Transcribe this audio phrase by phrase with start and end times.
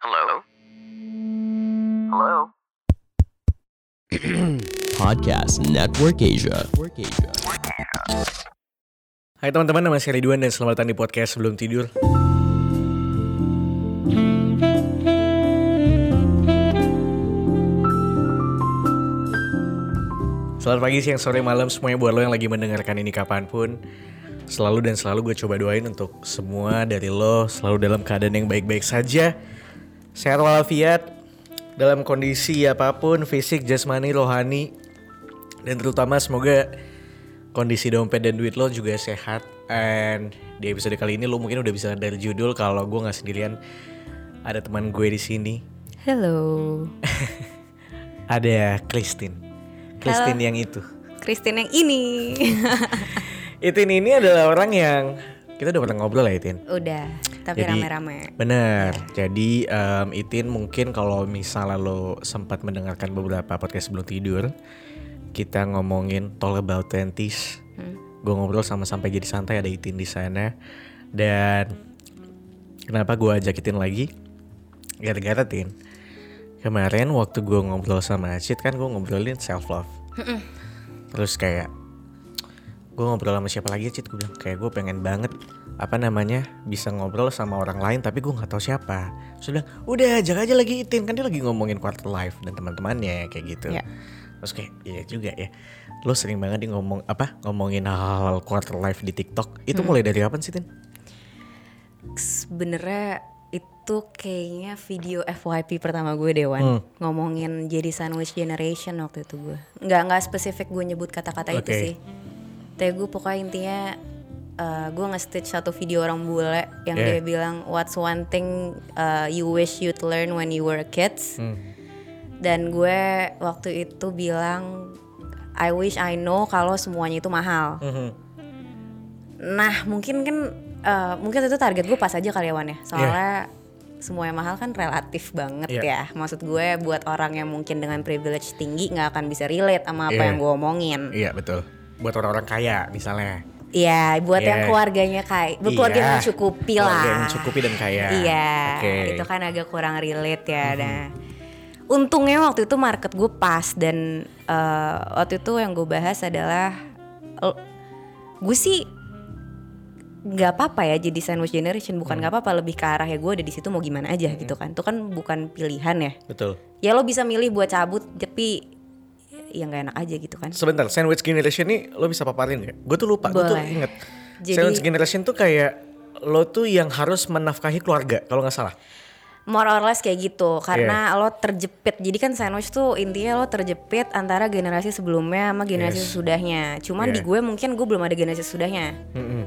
[0.00, 0.40] Hello?
[2.08, 2.56] Hello?
[4.96, 6.64] Podcast Network Asia.
[9.44, 11.92] Hai teman-teman, nama saya Ridwan dan selamat datang di podcast sebelum tidur.
[20.64, 23.76] Selamat pagi, siang, sore, malam semuanya buat lo yang lagi mendengarkan ini kapan pun.
[24.48, 28.80] Selalu dan selalu gue coba doain untuk semua dari lo selalu dalam keadaan yang baik-baik
[28.80, 29.36] saja.
[30.10, 31.06] Sehat walafiat,
[31.78, 34.74] dalam kondisi apa pun, fisik, jasmani, rohani.
[35.62, 36.70] Dan terutama semoga
[37.52, 39.44] kondisi dompet dan duit lo juga sehat.
[39.70, 43.54] And di episode kali ini lo mungkin udah bisa dari judul kalau gue nggak sendirian.
[44.42, 45.54] Ada teman gue di sini.
[46.00, 46.88] Hello,
[48.34, 49.36] Ada Christine.
[50.00, 50.80] Christine yang itu.
[51.20, 52.02] Christine yang ini.
[53.60, 55.02] Itin ini adalah orang yang
[55.60, 56.56] kita udah pernah ngobrol ya Itin.
[56.64, 57.04] Udah,
[57.44, 58.32] tapi rame-rame.
[58.32, 58.96] Bener.
[59.12, 64.48] Jadi em, Itin mungkin kalau misalnya lo sempat mendengarkan beberapa podcast sebelum tidur,
[65.36, 67.60] kita ngomongin talk about twenties.
[68.24, 70.56] Gue ngobrol sama sampai jadi santai ada Itin di sana.
[71.12, 71.76] Dan
[72.88, 74.08] kenapa gue ajak Itin lagi?
[74.96, 75.76] Gara-gara Tin.
[76.64, 79.88] Kemarin waktu gue ngobrol sama Acit kan gue ngobrolin self love.
[81.12, 81.68] Terus kayak
[83.00, 85.32] gue ngobrol sama siapa lagi Cit gue bilang kayak gue pengen banget
[85.80, 89.08] apa namanya bisa ngobrol sama orang lain tapi gue nggak tahu siapa
[89.40, 92.52] terus dia bilang udah ajak aja lagi Itin kan dia lagi ngomongin quarter life dan
[92.52, 93.80] teman-temannya kayak gitu Ya.
[94.44, 95.48] terus kayak iya juga ya
[96.04, 100.20] lo sering banget dia ngomong apa ngomongin hal-hal quarter life di TikTok itu mulai dari
[100.20, 100.68] kapan sih Tin?
[102.16, 103.20] Sebenernya
[103.50, 109.58] itu kayaknya video FYP pertama gue Dewan ngomongin jadi sandwich generation waktu itu gue.
[109.82, 111.74] Nggak nggak spesifik gue nyebut kata-kata itu Oke.
[111.76, 111.94] sih.
[112.80, 113.80] Tapi gue pokoknya intinya
[114.56, 117.16] eh, gue nge-stitch satu video orang bule yang Yeah.
[117.16, 121.36] dia bilang what's one thing uh, you wish you'd learn when you were kids.
[122.40, 123.00] Dan gue
[123.36, 124.96] waktu itu bilang
[125.52, 127.76] I wish I know kalau semuanya itu mahal.
[129.36, 130.36] Nah mungkin kan
[130.80, 133.48] eh, mungkin itu target gue pas aja kali ya Wan ya Soalnya
[134.00, 135.82] semua yang mahal kan relatif banget Iya.
[135.84, 140.08] ya Maksud gue buat orang yang mungkin dengan privilege tinggi nggak akan bisa relate sama
[140.08, 140.24] apa Iya.
[140.24, 141.60] yang gue omongin iya betul
[142.00, 144.66] buat orang-orang kaya misalnya Iya buat yang Iya.
[144.66, 148.06] keluarganya kayak buat keluarga yang mencukupi lah Keluarga yang mencukupi dan kaya.
[148.10, 148.50] Iya.
[148.82, 149.10] Mm-hmm.
[149.14, 151.02] itu kan agak kurang relate ya Nah
[151.86, 156.74] untungnya waktu itu market gue pas dan eh, waktu itu yang gue bahas adalah
[158.40, 158.82] gue sih
[160.20, 162.20] nggak apa-apa ya jadi sandwich generation bukan Hmm.
[162.20, 164.70] nggak apa-apa lebih ke arah ya gue ada di situ mau gimana aja gitu kan
[164.70, 168.68] itu kan bukan pilihan ya betul ya lo bisa milih buat cabut tapi
[169.50, 172.76] ya nggak enak aja gitu kan Sebentar, sandwich generation ini lo bisa paparin gak?
[172.80, 173.90] Gue tuh lupa, gue tuh inget.
[174.40, 175.76] Jadi- sandwich generation tuh kayak
[176.20, 178.74] lo tuh yang harus menafkahi keluarga kalau nggak salah.
[179.48, 180.62] more or less kayak gitu Iya.
[180.62, 185.96] karena lo terjepit jadi kan sandwich tuh intinya lo terjepit antara generasi sebelumnya sama generasi
[185.96, 186.06] Yes.
[186.06, 187.14] sesudahnya cuman Iya.
[187.16, 188.94] di gue mungkin gue belum ada generasi sesudahnya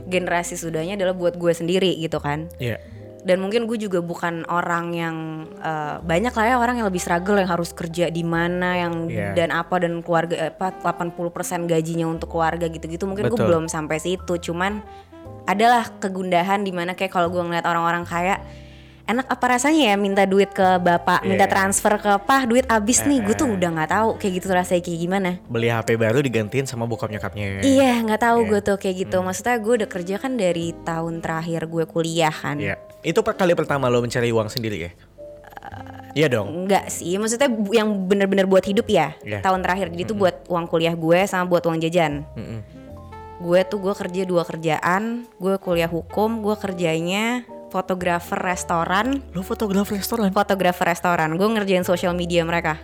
[0.06, 2.82] generasi sesudahnya adalah buat gue sendiri gitu kan Iya.
[3.24, 5.16] Dan mungkin gue juga bukan orang yang
[5.64, 9.32] eh, banyak lah ya orang yang lebih struggle yang harus kerja di mana yang Iya.
[9.32, 13.08] dan apa dan keluarga apa 80% gajinya untuk keluarga gitu-gitu.
[13.08, 14.36] Mungkin gue belum sampai situ.
[14.40, 14.84] Cuman
[15.48, 18.40] adalah kegundahan di mana kayak kalau gue ngeliat orang-orang kaya
[19.04, 21.52] enak apa rasanya ya minta duit ke bapak minta Iya.
[21.52, 25.00] transfer ke pah duit abis nih gue tuh udah nggak tahu kayak gitu rasanya kayak
[25.02, 27.60] gimana Beli HP baru digantiin sama bokap nyokapnya.
[27.62, 28.50] Iya nggak tahu Iya.
[28.50, 32.56] gue tuh kayak gitu maksudnya gue udah kerja kan dari tahun terakhir gue kuliah kan
[32.56, 32.80] Iya.
[33.02, 34.92] Itu per kali pertama lo mencari uang sendiri ya?
[36.14, 36.46] Iya dong.
[36.64, 39.42] Enggak sih, maksudnya yang bener-bener buat hidup ya Iya.
[39.42, 39.90] tahun terakhir.
[39.90, 42.22] Jadi itu buat uang kuliah gue sama buat uang jajan.
[43.42, 47.44] Gue tuh gue kerja dua kerjaan, gue kuliah hukum, gue kerjanya
[47.74, 50.30] fotografer restoran, Lo fotografer restoran?
[50.30, 51.34] fotografer restoran.
[51.34, 52.78] Gue ngerjain social media mereka.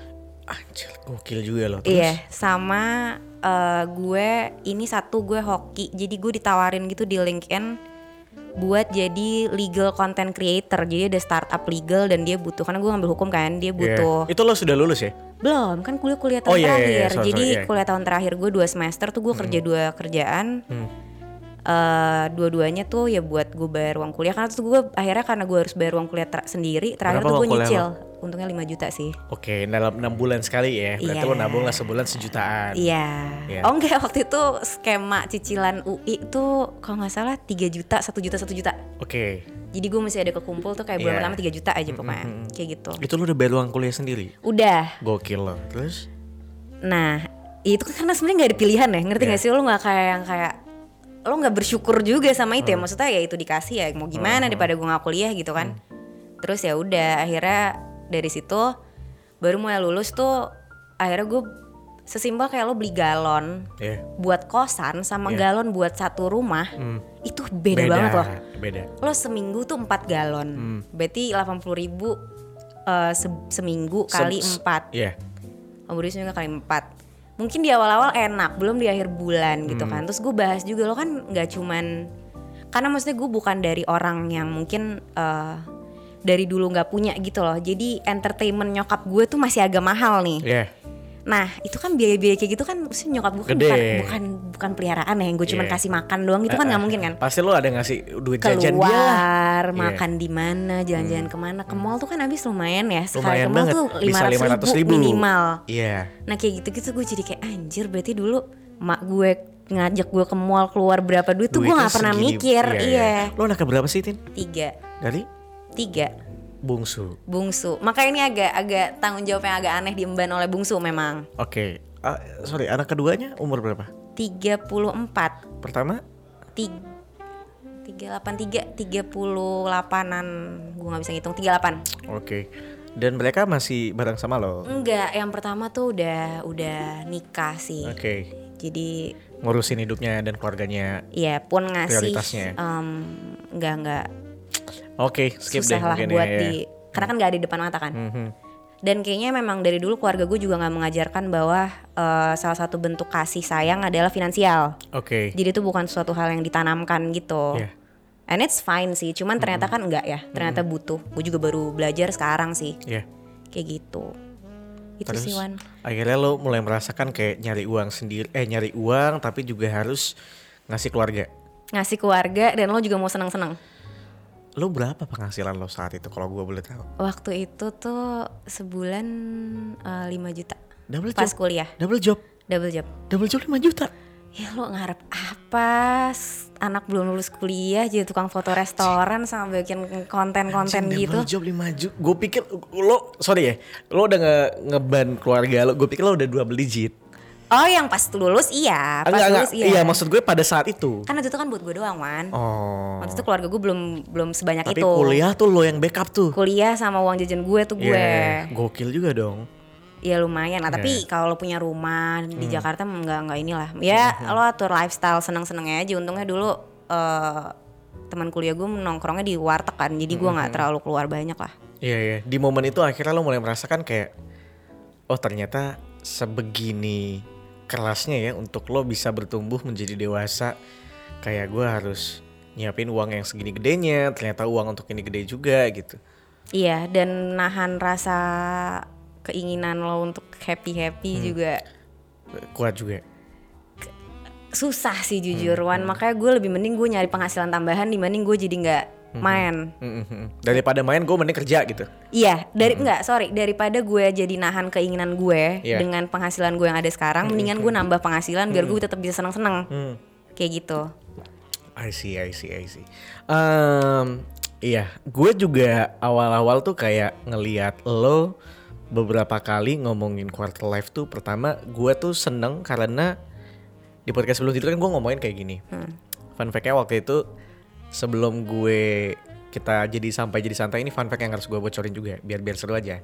[0.43, 1.77] Anjir, gokil juga lo.
[1.79, 1.93] Terus?
[1.93, 2.83] Iya, sama
[3.39, 4.29] eh, gue
[4.65, 5.93] ini satu gue hoki.
[5.93, 7.65] Jadi gue ditawarin gitu di LinkedIn
[8.57, 10.81] buat jadi legal content creator.
[10.83, 13.77] Jadi ada startup legal dan dia butuh karena gue ngambil hukum kan, dia Iya.
[13.77, 15.13] butuh Itu lo sudah lulus ya?
[15.39, 17.09] Belum, kan kuliah kuliah Oh, tahun iya, iya, iya, terakhir.
[17.13, 17.67] sorry, Jadi sorry, iya.
[17.69, 20.45] kuliah tahun terakhir gue dua semester tuh gue kerja dua kerjaan.
[21.69, 25.57] Eh, dua-duanya tuh ya buat gue bayar uang kuliah karena tuh gue akhirnya karena gue
[25.59, 27.85] harus bayar uang kuliah ter- sendiri terakhir Berapa tuh gue nyicil
[28.19, 30.97] untungnya 5 juta sih Oke, dalam enam bulan sekali ya.
[30.97, 31.29] Berarti Iya.
[31.29, 32.73] lo nabung lah sebulan sejutaan.
[32.73, 33.05] iya
[33.45, 33.61] Iya.
[33.63, 38.35] oh enggak waktu itu skema cicilan UI tuh kalau nggak salah 3 juta satu juta
[38.35, 39.45] satu juta Oke.
[39.69, 41.19] jadi gue masih ada kekumpul tuh kayak bulan Iya.
[41.21, 44.33] pertama 3 juta aja pokoknya kayak gitu Itu lo udah bayar uang kuliah sendiri?
[44.41, 45.53] udah Gokil lo.
[45.69, 46.09] Terus?
[46.81, 47.29] Nah,
[47.61, 49.29] itu kan karena sebenarnya nggak ada pilihan ya, ngerti Iya.
[49.29, 49.49] nggak sih?
[49.49, 50.53] Lo nggak kayak yang kayak
[51.21, 52.77] lo nggak bersyukur juga sama itu ya.
[52.77, 55.75] Maksudnya ya itu dikasih ya, mau gimana daripada gue nggak kuliah gitu kan.
[56.39, 57.75] terus ya udah akhirnya
[58.07, 58.71] dari situ
[59.37, 60.47] baru mulai lulus tuh
[60.95, 61.41] akhirnya gue
[62.01, 63.99] sesimpel kayak lo beli galon Iya.
[64.15, 65.51] buat kosan sama Iya.
[65.51, 67.03] galon buat satu rumah Hmm.
[67.21, 68.81] itu beda, banget loh Beda.
[68.97, 70.79] lo seminggu tuh 4 galon Hmm.
[70.89, 72.15] berarti 80 ribu
[72.87, 75.11] eh, se- seminggu kali 4 Iya.
[75.85, 76.98] oh seminggu kali 4
[77.39, 79.91] mungkin di awal-awal enak belum di akhir bulan gitu Hmm.
[79.91, 82.05] kan terus gue bahas juga lo kan nggak cuman
[82.69, 85.55] karena maksudnya gue bukan dari orang yang mungkin eh,
[86.19, 90.39] dari dulu nggak punya gitu loh jadi entertainment nyokap gue tuh masih agak mahal nih
[90.43, 90.63] Iya.
[91.29, 93.69] Nah itu kan biaya-biaya kayak gitu kan maksudnya nyokap gue kan Gede.
[93.69, 95.71] bukan, bukan bukan peliharaan ya yang gue cuma Iya.
[95.71, 98.81] kasih makan doang itu kan nggak mungkin kan Pasti lo ada ngasih duit jajan dia
[98.81, 98.81] lah.
[98.81, 99.77] keluar Iya.
[99.79, 103.45] makan di mana jalan-jalan ke mana ke mall tuh kan habis lumayan ya sekali Lumayan
[103.45, 105.05] ke mall tuh Bisa 500 ribu, 500.000.
[105.05, 105.95] minimal Iya.
[106.25, 108.37] nah kayak gitu-gitu gue jadi kayak anjir berarti dulu
[108.79, 109.29] mak gue
[109.69, 112.25] ngajak gue ke mall keluar berapa duit tuh gue nggak pernah segini.
[112.33, 114.17] mikir iya, Lo anaknya berapa sih Tin?
[114.29, 115.21] tiga Dari
[115.71, 116.09] tiga
[116.59, 117.15] bungsu.
[117.23, 121.79] bungsu maka ini agak agak tanggung jawab yang agak aneh diemban oleh bungsu memang Oke.
[121.99, 123.87] Ah, sorry, anak keduanya umur berapa?
[124.13, 124.63] 34
[125.59, 125.99] Pertama?
[126.51, 126.79] tiga
[127.83, 130.27] tiga delapan tiga tiga puluh delapanan
[130.73, 132.47] gue nggak bisa ngitung tiga delapan Oke.
[132.89, 134.65] Dan mereka masih bareng sama lo.
[134.65, 138.29] enggak yang pertama tuh udah udah nikah sih Oke.
[138.55, 141.07] jadi Ngurusin hidupnya dan keluarganya.
[141.09, 142.47] ya pun ngasih Prioritasnya.
[142.53, 142.87] em,
[143.51, 144.05] enggak enggak
[144.97, 146.39] Oke, skip susah deh lah mungkin buat ya.
[146.39, 146.51] di
[146.89, 148.27] karena kan nggak ada di depan mata kan Mhm.
[148.79, 153.07] dan kayaknya memang dari dulu keluarga gue juga nggak mengajarkan bahwa eh, salah satu bentuk
[153.07, 155.29] kasih sayang adalah finansial Oke.
[155.31, 157.69] jadi itu bukan suatu hal yang ditanamkan gitu Iya.
[158.27, 162.09] and it's fine sih cuman ternyata kan enggak ya ternyata butuh gue juga baru belajar
[162.09, 163.05] sekarang sih Iya.
[163.49, 164.15] kayak gitu
[164.97, 169.19] itu Terus sih Wan akhirnya lo mulai merasakan kayak nyari uang sendiri eh nyari uang
[169.19, 170.15] tapi juga harus
[170.65, 171.23] ngasih keluarga.
[171.69, 173.53] ngasih keluarga dan lo juga mau seneng-seneng
[174.59, 176.83] Lo berapa penghasilan lo saat itu kalau gua boleh tahu?
[176.99, 179.07] waktu itu tuh sebulan
[179.79, 181.39] eh, 5 juta Double pas job.
[181.39, 182.19] kuliah Double job.
[182.43, 183.87] double job Double job 5 juta.
[184.29, 186.13] ya lo ngarep apa
[186.59, 191.79] anak belum lulus kuliah jadi tukang foto restoran sama bikin konten-konten gitu Double job 5
[191.79, 191.95] juta.
[191.97, 192.41] Gue pikir
[192.75, 193.55] lo sorry ya,
[193.89, 194.35] lo udah nge
[194.67, 195.73] ngeban keluarga lo.
[195.73, 196.93] Gue pikir lo udah dua digit.
[197.49, 199.41] Oh yang pas lulus iya pas Enggak, enggak.
[199.41, 201.01] lulus iya Iya, maksud gue pada saat itu.
[201.03, 203.01] kan waktu itu kan buat gue doang Wan Oh.
[203.01, 206.29] waktu itu keluarga gue belum belum sebanyak Tapi itu kuliah tuh lo yang backup tuh.
[206.31, 209.49] kuliah sama uang jajan gue tuh gue Iya, Gokil juga dong.
[209.99, 211.07] Ya lumayan lah, tapi Iya.
[211.07, 212.47] kalau lo punya rumah di Hmm.
[212.49, 213.69] Jakarta nggak nggak inilah.
[213.79, 215.93] Ya lo atur lifestyle seneng-senengnya aja.
[215.93, 216.55] Untungnya dulu
[216.87, 217.45] eh
[218.07, 220.39] teman kuliah gue nongkrongnya di warteg kan, jadi gue Hmm.
[220.39, 221.51] nggak terlalu keluar banyak lah.
[221.77, 222.17] Iya iya.
[222.21, 224.15] Di momen itu akhirnya lo mulai merasakan kayak
[225.05, 227.19] oh ternyata sebegini
[227.69, 230.57] kerasnya ya untuk lo bisa bertumbuh menjadi dewasa.
[231.21, 232.01] Kayak gue harus
[232.57, 234.09] nyiapin uang yang segini gedenya.
[234.11, 236.01] Ternyata uang untuk ini gede juga gitu.
[236.49, 238.17] Iya, dan nahan rasa
[239.21, 241.23] keinginan lo untuk happy happy Hmm.
[241.23, 241.53] juga
[242.57, 243.05] Kuat juga.
[244.49, 245.81] susah sih jujur Hmm, Wan.
[245.85, 248.98] Makanya gue lebih mending gue nyari penghasilan tambahan dibanding gue jadi nggak Hmm.
[249.17, 249.73] Main.
[250.45, 251.85] Daripada main gue mending kerja gitu.
[252.13, 255.81] Iya, dari enggak, sorry, daripada gue jadi nahan keinginan gue Iya.
[255.81, 259.65] dengan penghasilan gue yang ada sekarang, mendingan gue nambah penghasilan biar gue tetap bisa seneng-seneng.
[259.65, 259.93] Hmm.
[260.37, 260.81] Kayak gitu.
[261.79, 262.85] I see, I see, I see.
[263.25, 264.21] Em,
[264.59, 268.35] iya, gue juga awal-awal tuh kayak ngeliat lo
[268.89, 271.07] beberapa kali ngomongin quarter life tuh.
[271.07, 273.15] Pertama, gue tuh seneng karena
[274.03, 275.57] di podcast sebelum tidur kan gue ngomongin kayak gini.
[276.35, 277.23] Fun fact-nya waktu itu
[277.89, 279.13] sebelum gue
[279.49, 282.55] kita jadi sampai jadi santai ini fun fact yang harus gue bocorin juga biar biar
[282.55, 283.01] seru aja.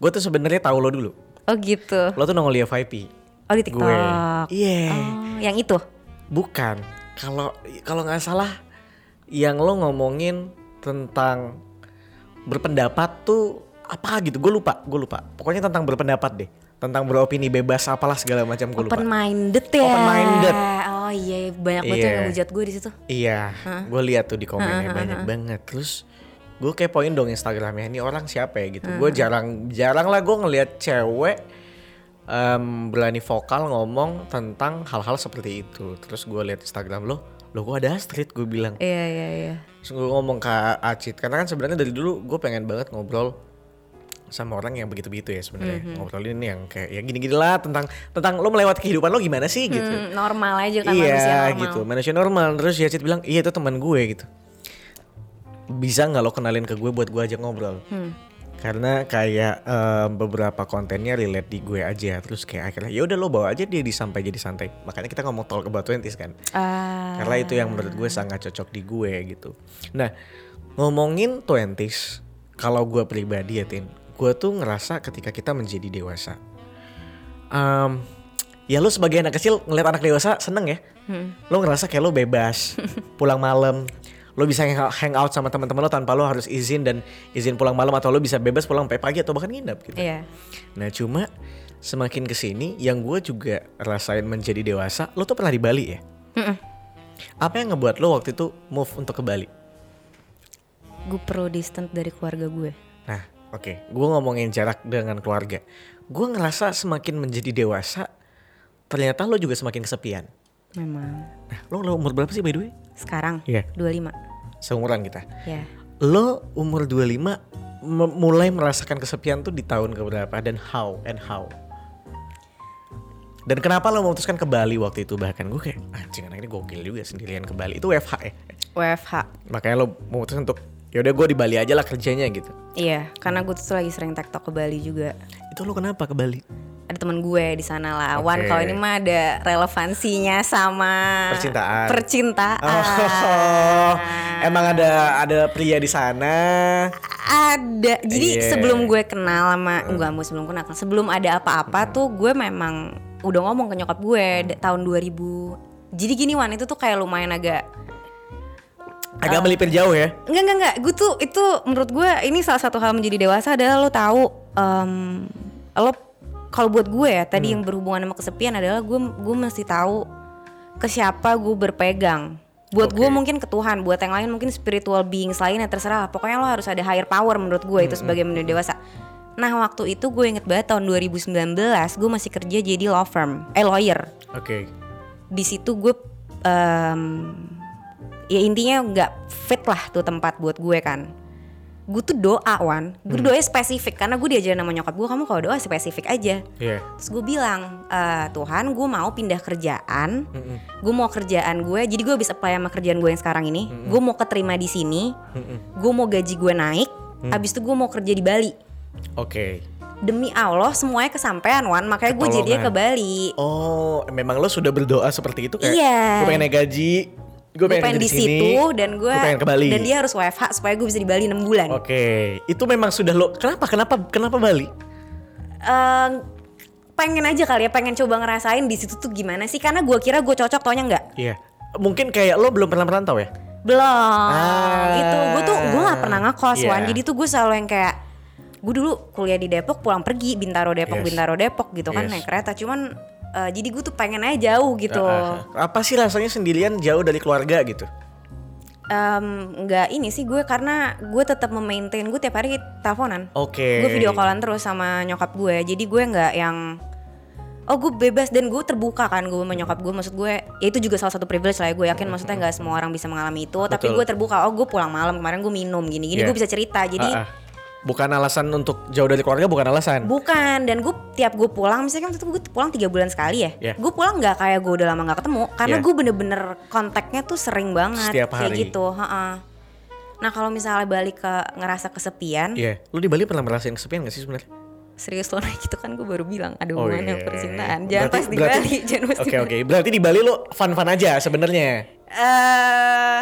[0.00, 1.10] Gue tuh sebenarnya tahu lo dulu.
[1.48, 2.16] Oh gitu.
[2.16, 2.92] Lo tuh nongol di FYP.
[3.50, 3.84] Oh di TikTok.
[3.84, 4.00] Gue.
[4.48, 4.88] Iya.
[4.88, 5.76] Oh, yang itu.
[6.32, 6.80] Bukan.
[7.20, 7.52] Kalau
[7.84, 8.48] kalau nggak salah
[9.28, 10.48] yang lo ngomongin
[10.80, 11.60] tentang
[12.48, 14.40] berpendapat tuh apa gitu.
[14.40, 15.20] Gue lupa, gue lupa.
[15.36, 16.50] Pokoknya tentang berpendapat deh.
[16.82, 18.98] Tentang beropini bebas apalah segala macam gue lupa.
[18.98, 19.86] Open minded ya.
[19.86, 20.56] Open minded.
[20.90, 22.08] Oh iya, banyak banget Iya.
[22.10, 22.90] yang ngehujat gue di situ.
[23.06, 23.40] Iya,
[23.86, 25.60] gue lihat tuh di komennya banyak banget.
[25.62, 26.02] Terus
[26.58, 28.90] gue kepoin dong Instagramnya ini orang siapa ya gitu.
[28.98, 31.38] Gue jarang jarang lah gue ngelihat cewek
[32.26, 35.94] em, berani vokal ngomong tentang hal-hal seperti itu.
[36.02, 38.74] Terus gue lihat Instagram lo, lo gue ada Astrid gue bilang.
[38.82, 39.54] Iya iya iya.
[39.82, 40.50] Terus gue ngomong ke
[40.82, 43.38] Acit karena kan sebenarnya dari dulu gue pengen banget ngobrol
[44.32, 45.94] sama orang yang begitu-begitu ya sebenarnya.
[45.94, 49.84] Ngobrolin yang kayak ya gini-gini lah tentang tentang lo melewati kehidupan lo gimana sih gitu.
[49.84, 51.60] Hmm, normal aja kan manusia iya normal.
[51.60, 51.78] gitu.
[51.84, 52.48] Manusia normal.
[52.58, 54.24] Terus ya Cid bilang iya itu teman gue gitu.
[55.72, 57.78] Bisa nggak lo kenalin ke gue buat gue ajak ngobrol?
[57.86, 58.12] Hmm.
[58.62, 62.22] karena kayak em, beberapa kontennya relate di gue aja.
[62.22, 64.70] Terus kayak akhirnya ya udah lo bawa aja dia di sampai jadi santai.
[64.86, 66.30] Makanya kita ngomong talk about 20s kan.
[66.54, 69.50] Ah, karena itu yang menurut gue sangat cocok di gue gitu.
[69.98, 70.14] Nah
[70.78, 72.22] ngomongin 20s
[72.54, 73.90] kalau gue pribadi ya Tin,
[74.22, 76.38] gue tuh ngerasa ketika kita menjadi dewasa,
[77.50, 77.98] em,
[78.70, 80.78] ya lo sebagai anak kecil ngeliat anak dewasa seneng ya,
[81.50, 82.78] lo ngerasa kayak lo bebas,
[83.18, 83.82] pulang malam,
[84.38, 87.02] lo bisa hang out sama teman-teman lo tanpa lo harus izin dan
[87.34, 89.98] izin pulang malam atau lo bisa bebas pulang sampai pagi atau bahkan nginep gitu.
[89.98, 90.22] Iya.
[90.78, 91.26] Nah cuma
[91.82, 95.98] semakin ke sini yang gue juga rasain menjadi dewasa, lo tuh pernah di Bali ya?
[96.38, 96.56] Mm-mm.
[97.42, 99.46] Apa yang ngebuat lo waktu itu move untuk ke Bali?
[101.10, 102.70] Gue perlu distant dari keluarga gue.
[103.10, 105.60] Nah, oke, gue ngomongin jarak dengan keluarga.
[106.04, 108.08] Gue ngerasa semakin menjadi dewasa,
[108.86, 110.24] ternyata lo juga semakin kesepian.
[110.72, 111.20] Memang.
[111.46, 112.70] Nah, lo, lo umur berapa sih by the way?
[112.92, 113.68] Sekarang Iya.
[113.74, 114.08] 25.
[114.58, 115.20] Seumuran kita.
[115.44, 115.68] Ya.
[115.98, 117.38] Lo umur 25
[117.82, 121.44] me- mulai merasakan kesepian tuh di tahun keberapa dan how and how?
[123.42, 126.78] Dan kenapa lo memutuskan ke Bali waktu itu bahkan gue kayak anjing anak ini gokil
[126.80, 128.32] juga sendirian ke Bali itu WFH ya
[128.72, 129.12] WFH.
[129.50, 133.52] makanya lo memutuskan untuk yaudah gue di Bali aja lah kerjanya gitu Iya, karena gue
[133.52, 135.12] tuh lagi sering tektok ke Bali juga.
[135.48, 136.40] itu lo kenapa ke Bali
[136.82, 138.12] Ada teman gue di sana lah.
[138.18, 138.48] Wan, Oke.
[138.48, 140.92] kalau ini mah ada relevansinya sama
[141.32, 141.86] Percintaan.
[141.88, 142.58] Percintaan.
[142.60, 143.94] Oh,
[144.42, 146.36] emang ada ada pria di sana.
[147.22, 147.96] Ada.
[148.02, 148.44] Jadi Iya.
[148.46, 153.40] sebelum gue kenal sama enggak mau sebelum kenal, sebelum ada apa-apa tuh gue memang udah
[153.42, 154.26] ngomong ke nyokap gue
[154.58, 155.56] tahun 2000.
[155.92, 157.64] Jadi gini Wan, itu tuh kayak lumayan agak
[159.22, 160.10] Agak melipir jauh ya.
[160.26, 163.78] Enggak enggak enggak, gue tuh itu menurut gue ini salah satu hal menjadi dewasa adalah
[163.78, 164.22] lo tahu
[164.58, 164.92] em,
[165.78, 165.94] lo
[166.52, 170.04] kalau buat gue ya tadi yang berhubungan sama kesepian adalah gue gue mesti tahu
[170.82, 172.36] ke siapa gue berpegang.
[172.72, 173.12] Buat gue Oke.
[173.12, 176.08] mungkin ke Tuhan, buat yang lain mungkin spiritual beings lainnya terserah.
[176.08, 178.80] Pokoknya lo harus ada higher power menurut gue itu sebagai menjadi dewasa.
[179.36, 181.32] Nah waktu itu gue inget banget tahun 2019
[181.96, 184.68] gue masih kerja jadi law firm, eh lawyer Oke.
[185.32, 185.96] di situ gue
[186.44, 187.32] em,
[188.32, 191.12] ya intinya nggak fit lah tuh tempat buat gue kan
[191.82, 193.26] gue tuh doa wan gue Hmm.
[193.26, 196.78] doa spesifik karena gue diajarin sama nyokap gue kamu kalau doa spesifik aja Iya.
[196.96, 200.24] terus gue bilang "Eh, Tuhan gue mau pindah kerjaan
[200.78, 203.98] gue mau kerjaan gue jadi gue bisa apply sama kerjaan gue yang sekarang ini gue
[203.98, 205.10] mau keterima di sini
[205.74, 207.30] gue mau gaji gue naik Mm.
[207.30, 208.50] habis itu gue mau kerja di Bali
[209.14, 209.62] Oke.
[209.98, 212.70] demi Allah semuanya kesampaian wan makanya gue jadinya ke.
[212.70, 216.02] Bali Oh, memang lo sudah berdoa seperti itu kayak Iya.
[216.16, 216.94] gue pengen naik gaji,
[217.52, 219.68] gue pengen, pengen di situ dan gue pengen ke Bali.
[219.68, 221.68] dan dia harus WFH supaya gue bisa di Bali 6 bulan.
[221.68, 223.36] Oke, itu memang sudah lo.
[223.36, 223.68] Kenapa?
[223.68, 223.94] Kenapa?
[224.08, 224.64] Kenapa Bali?
[225.60, 226.08] Eh,
[226.92, 229.60] pengen aja kali ya, pengen coba ngerasain di situ tuh gimana sih?
[229.60, 231.04] Karena gue kira gue cocok, taunya enggak.
[231.14, 231.34] Iya.
[231.76, 233.28] Mungkin kayak lo belum pernah merantau ya?
[233.62, 233.78] Belum.
[233.78, 234.98] Ah.
[234.98, 236.68] itu gue tuh gue nggak pernah ngekos Iya.
[236.72, 236.82] Wan.
[236.88, 237.94] Jadi tuh gue selalu yang kayak
[238.58, 241.06] gue dulu kuliah di Depok pulang pergi Bintaro Depok Yes.
[241.06, 242.10] Bintaro Depok gitu kan Yes.
[242.10, 242.58] naik kereta.
[242.58, 242.90] Cuman
[243.32, 245.02] eh, jadi gue tuh pengen aja jauh gitu.
[245.02, 245.66] Ah, ah.
[245.68, 247.84] Apa sih rasanya sendirian jauh dari keluarga gitu?
[248.92, 249.26] Em,
[249.64, 253.32] nggak ini sih gue karena gue tetap memaintain gue tiap hari teleponan.
[253.32, 253.80] Oke.
[253.80, 256.76] gue video callan terus sama nyokap gue jadi gue nggak yang
[257.70, 260.82] oh gue bebas dan gue terbuka kan gue sama nyokap gue maksud gue ya itu
[260.82, 263.60] juga salah satu privilege lah ya gue yakin maksudnya nggak semua orang bisa mengalami itu
[263.70, 263.96] tapi Betul.
[264.02, 266.28] gue terbuka oh gue pulang malam kemarin gue minum gini gini Iya.
[266.28, 267.26] gue bisa cerita jadi ah.
[267.82, 270.06] Bukan alasan untuk jauh dari keluarga, bukan alasan.
[270.06, 273.42] bukan dan gue tiap gue pulang misalnya kan waktu itu gue pulang tiga bulan sekali
[273.42, 273.74] ya Iya.
[273.74, 275.82] gue pulang nggak kayak gue udah lama nggak ketemu karena Iya.
[275.82, 278.58] gue bener-bener kontaknya tuh sering banget Setiap kayak hari.
[278.62, 279.42] gitu ha-ha.
[280.16, 282.78] nah kalau misalnya balik ke ngerasa kesepian Iya.
[282.88, 284.46] Lo di Bali pernah merasain kesepian gak sih sebenarnya?
[284.94, 287.24] serius lo naik itu kan gue baru bilang ada Oh, hubungannya iya.
[287.24, 289.42] percintaan jangan Berarti- pas di berarti- Bali jangan pas di Oke Bali.
[289.42, 289.56] oke.
[289.64, 291.68] Berarti di Bali lo fun-fun aja sebenarnya.
[292.06, 293.20] eh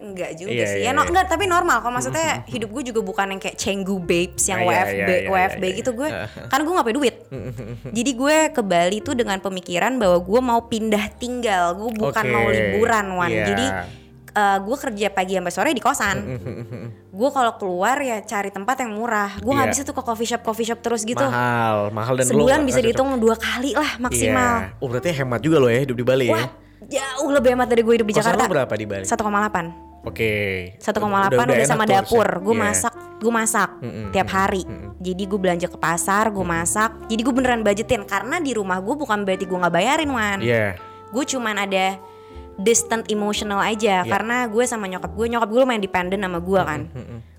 [0.00, 1.08] enggak juga Iya, sih iya, ya no, iya.
[1.08, 4.64] enggak tapi normal kalau maksudnya hidup gue juga bukan yang kayak cenggu babes yang Ah,
[4.64, 6.24] iya, WFB iya, iya, WFB iya, gitu gue iya.
[6.50, 7.16] karena gue nggak punya duit
[7.86, 12.32] jadi gue ke Bali tuh dengan pemikiran bahwa gue mau pindah tinggal gue bukan Oke,
[12.32, 13.44] mau liburan wan iya.
[13.46, 13.66] jadi
[14.30, 16.16] eh, gue kerja pagi sampai sore di kosan
[17.10, 19.74] gue kalau keluar ya cari tempat yang murah gue nggak Iya.
[19.74, 22.68] bisa tuh ke coffee shop coffee shop terus gitu Mahal, mahal dan lo sebulan nggak-
[22.68, 24.78] bisa dihitung dua kali lah maksimal Iya.
[24.78, 26.46] Oh berarti hemat juga lo ya hidup di Bali Wah, ya.
[27.02, 28.40] jauh lebih hemat dari gue hidup di Kosan Jakarta.
[28.40, 29.04] lo berapa di Bali?
[29.04, 29.89] 1,8.
[30.00, 30.32] Oke.
[30.78, 30.96] 1,8
[31.30, 32.28] udah, enak sama tuh dapur.
[32.40, 32.62] Gue Iya.
[32.64, 34.62] masak, gue masak Mm-mm, tiap mm-mm, hari.
[34.64, 34.90] mm-mm.
[34.96, 36.90] Jadi gue belanja ke pasar, gue masak.
[37.06, 40.38] Jadi gue beneran budgetin karena di rumah gue bukan berarti gue nggak bayarin wan.
[40.40, 40.76] Iya.
[41.10, 42.00] Gue cuman ada
[42.56, 44.08] distant emotional aja Iya.
[44.08, 46.80] karena gue sama nyokap gue, nyokap gue lumayan dependent sama gue kan.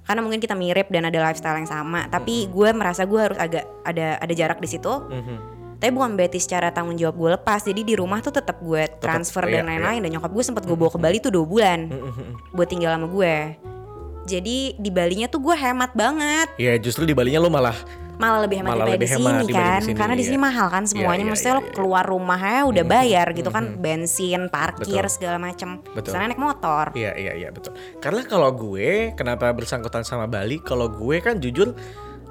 [0.02, 3.64] Karena mungkin kita mirip dan ada lifestyle yang sama, tapi gue merasa gue harus agak
[3.82, 4.90] ada ada jarak di situ.
[4.90, 5.61] Mhm.
[5.82, 7.66] Tapi bukan berarti secara tanggung jawab gue lepas.
[7.66, 10.06] Jadi di rumah tuh tetap gue transfer iya, dan lain-lain.
[10.06, 11.90] Dan nyokap gue sempat gue bawa ke Bali tuh dua bulan
[12.54, 13.36] buat tinggal sama gue.
[14.30, 16.54] Jadi di Balinya tuh gue hemat banget.
[16.62, 17.74] Ya justru di Balinya lo malah
[18.22, 20.46] malah lebih hemat Malah daripada lebih di sini kan di sini, karena di sini iya.
[20.46, 21.74] mahal kan semuanya Iya, iya, maksudnya iya, lo iya.
[21.74, 25.16] keluar rumahnya udah bayar gitu kan bensin parkir Betul.
[25.18, 26.12] segala macam Betul.
[26.14, 27.74] sana naik motor Iya iya iya betul.
[27.98, 30.62] Karena kalau gue kenapa bersangkutan sama Bali?
[30.62, 31.74] Kalau gue kan jujur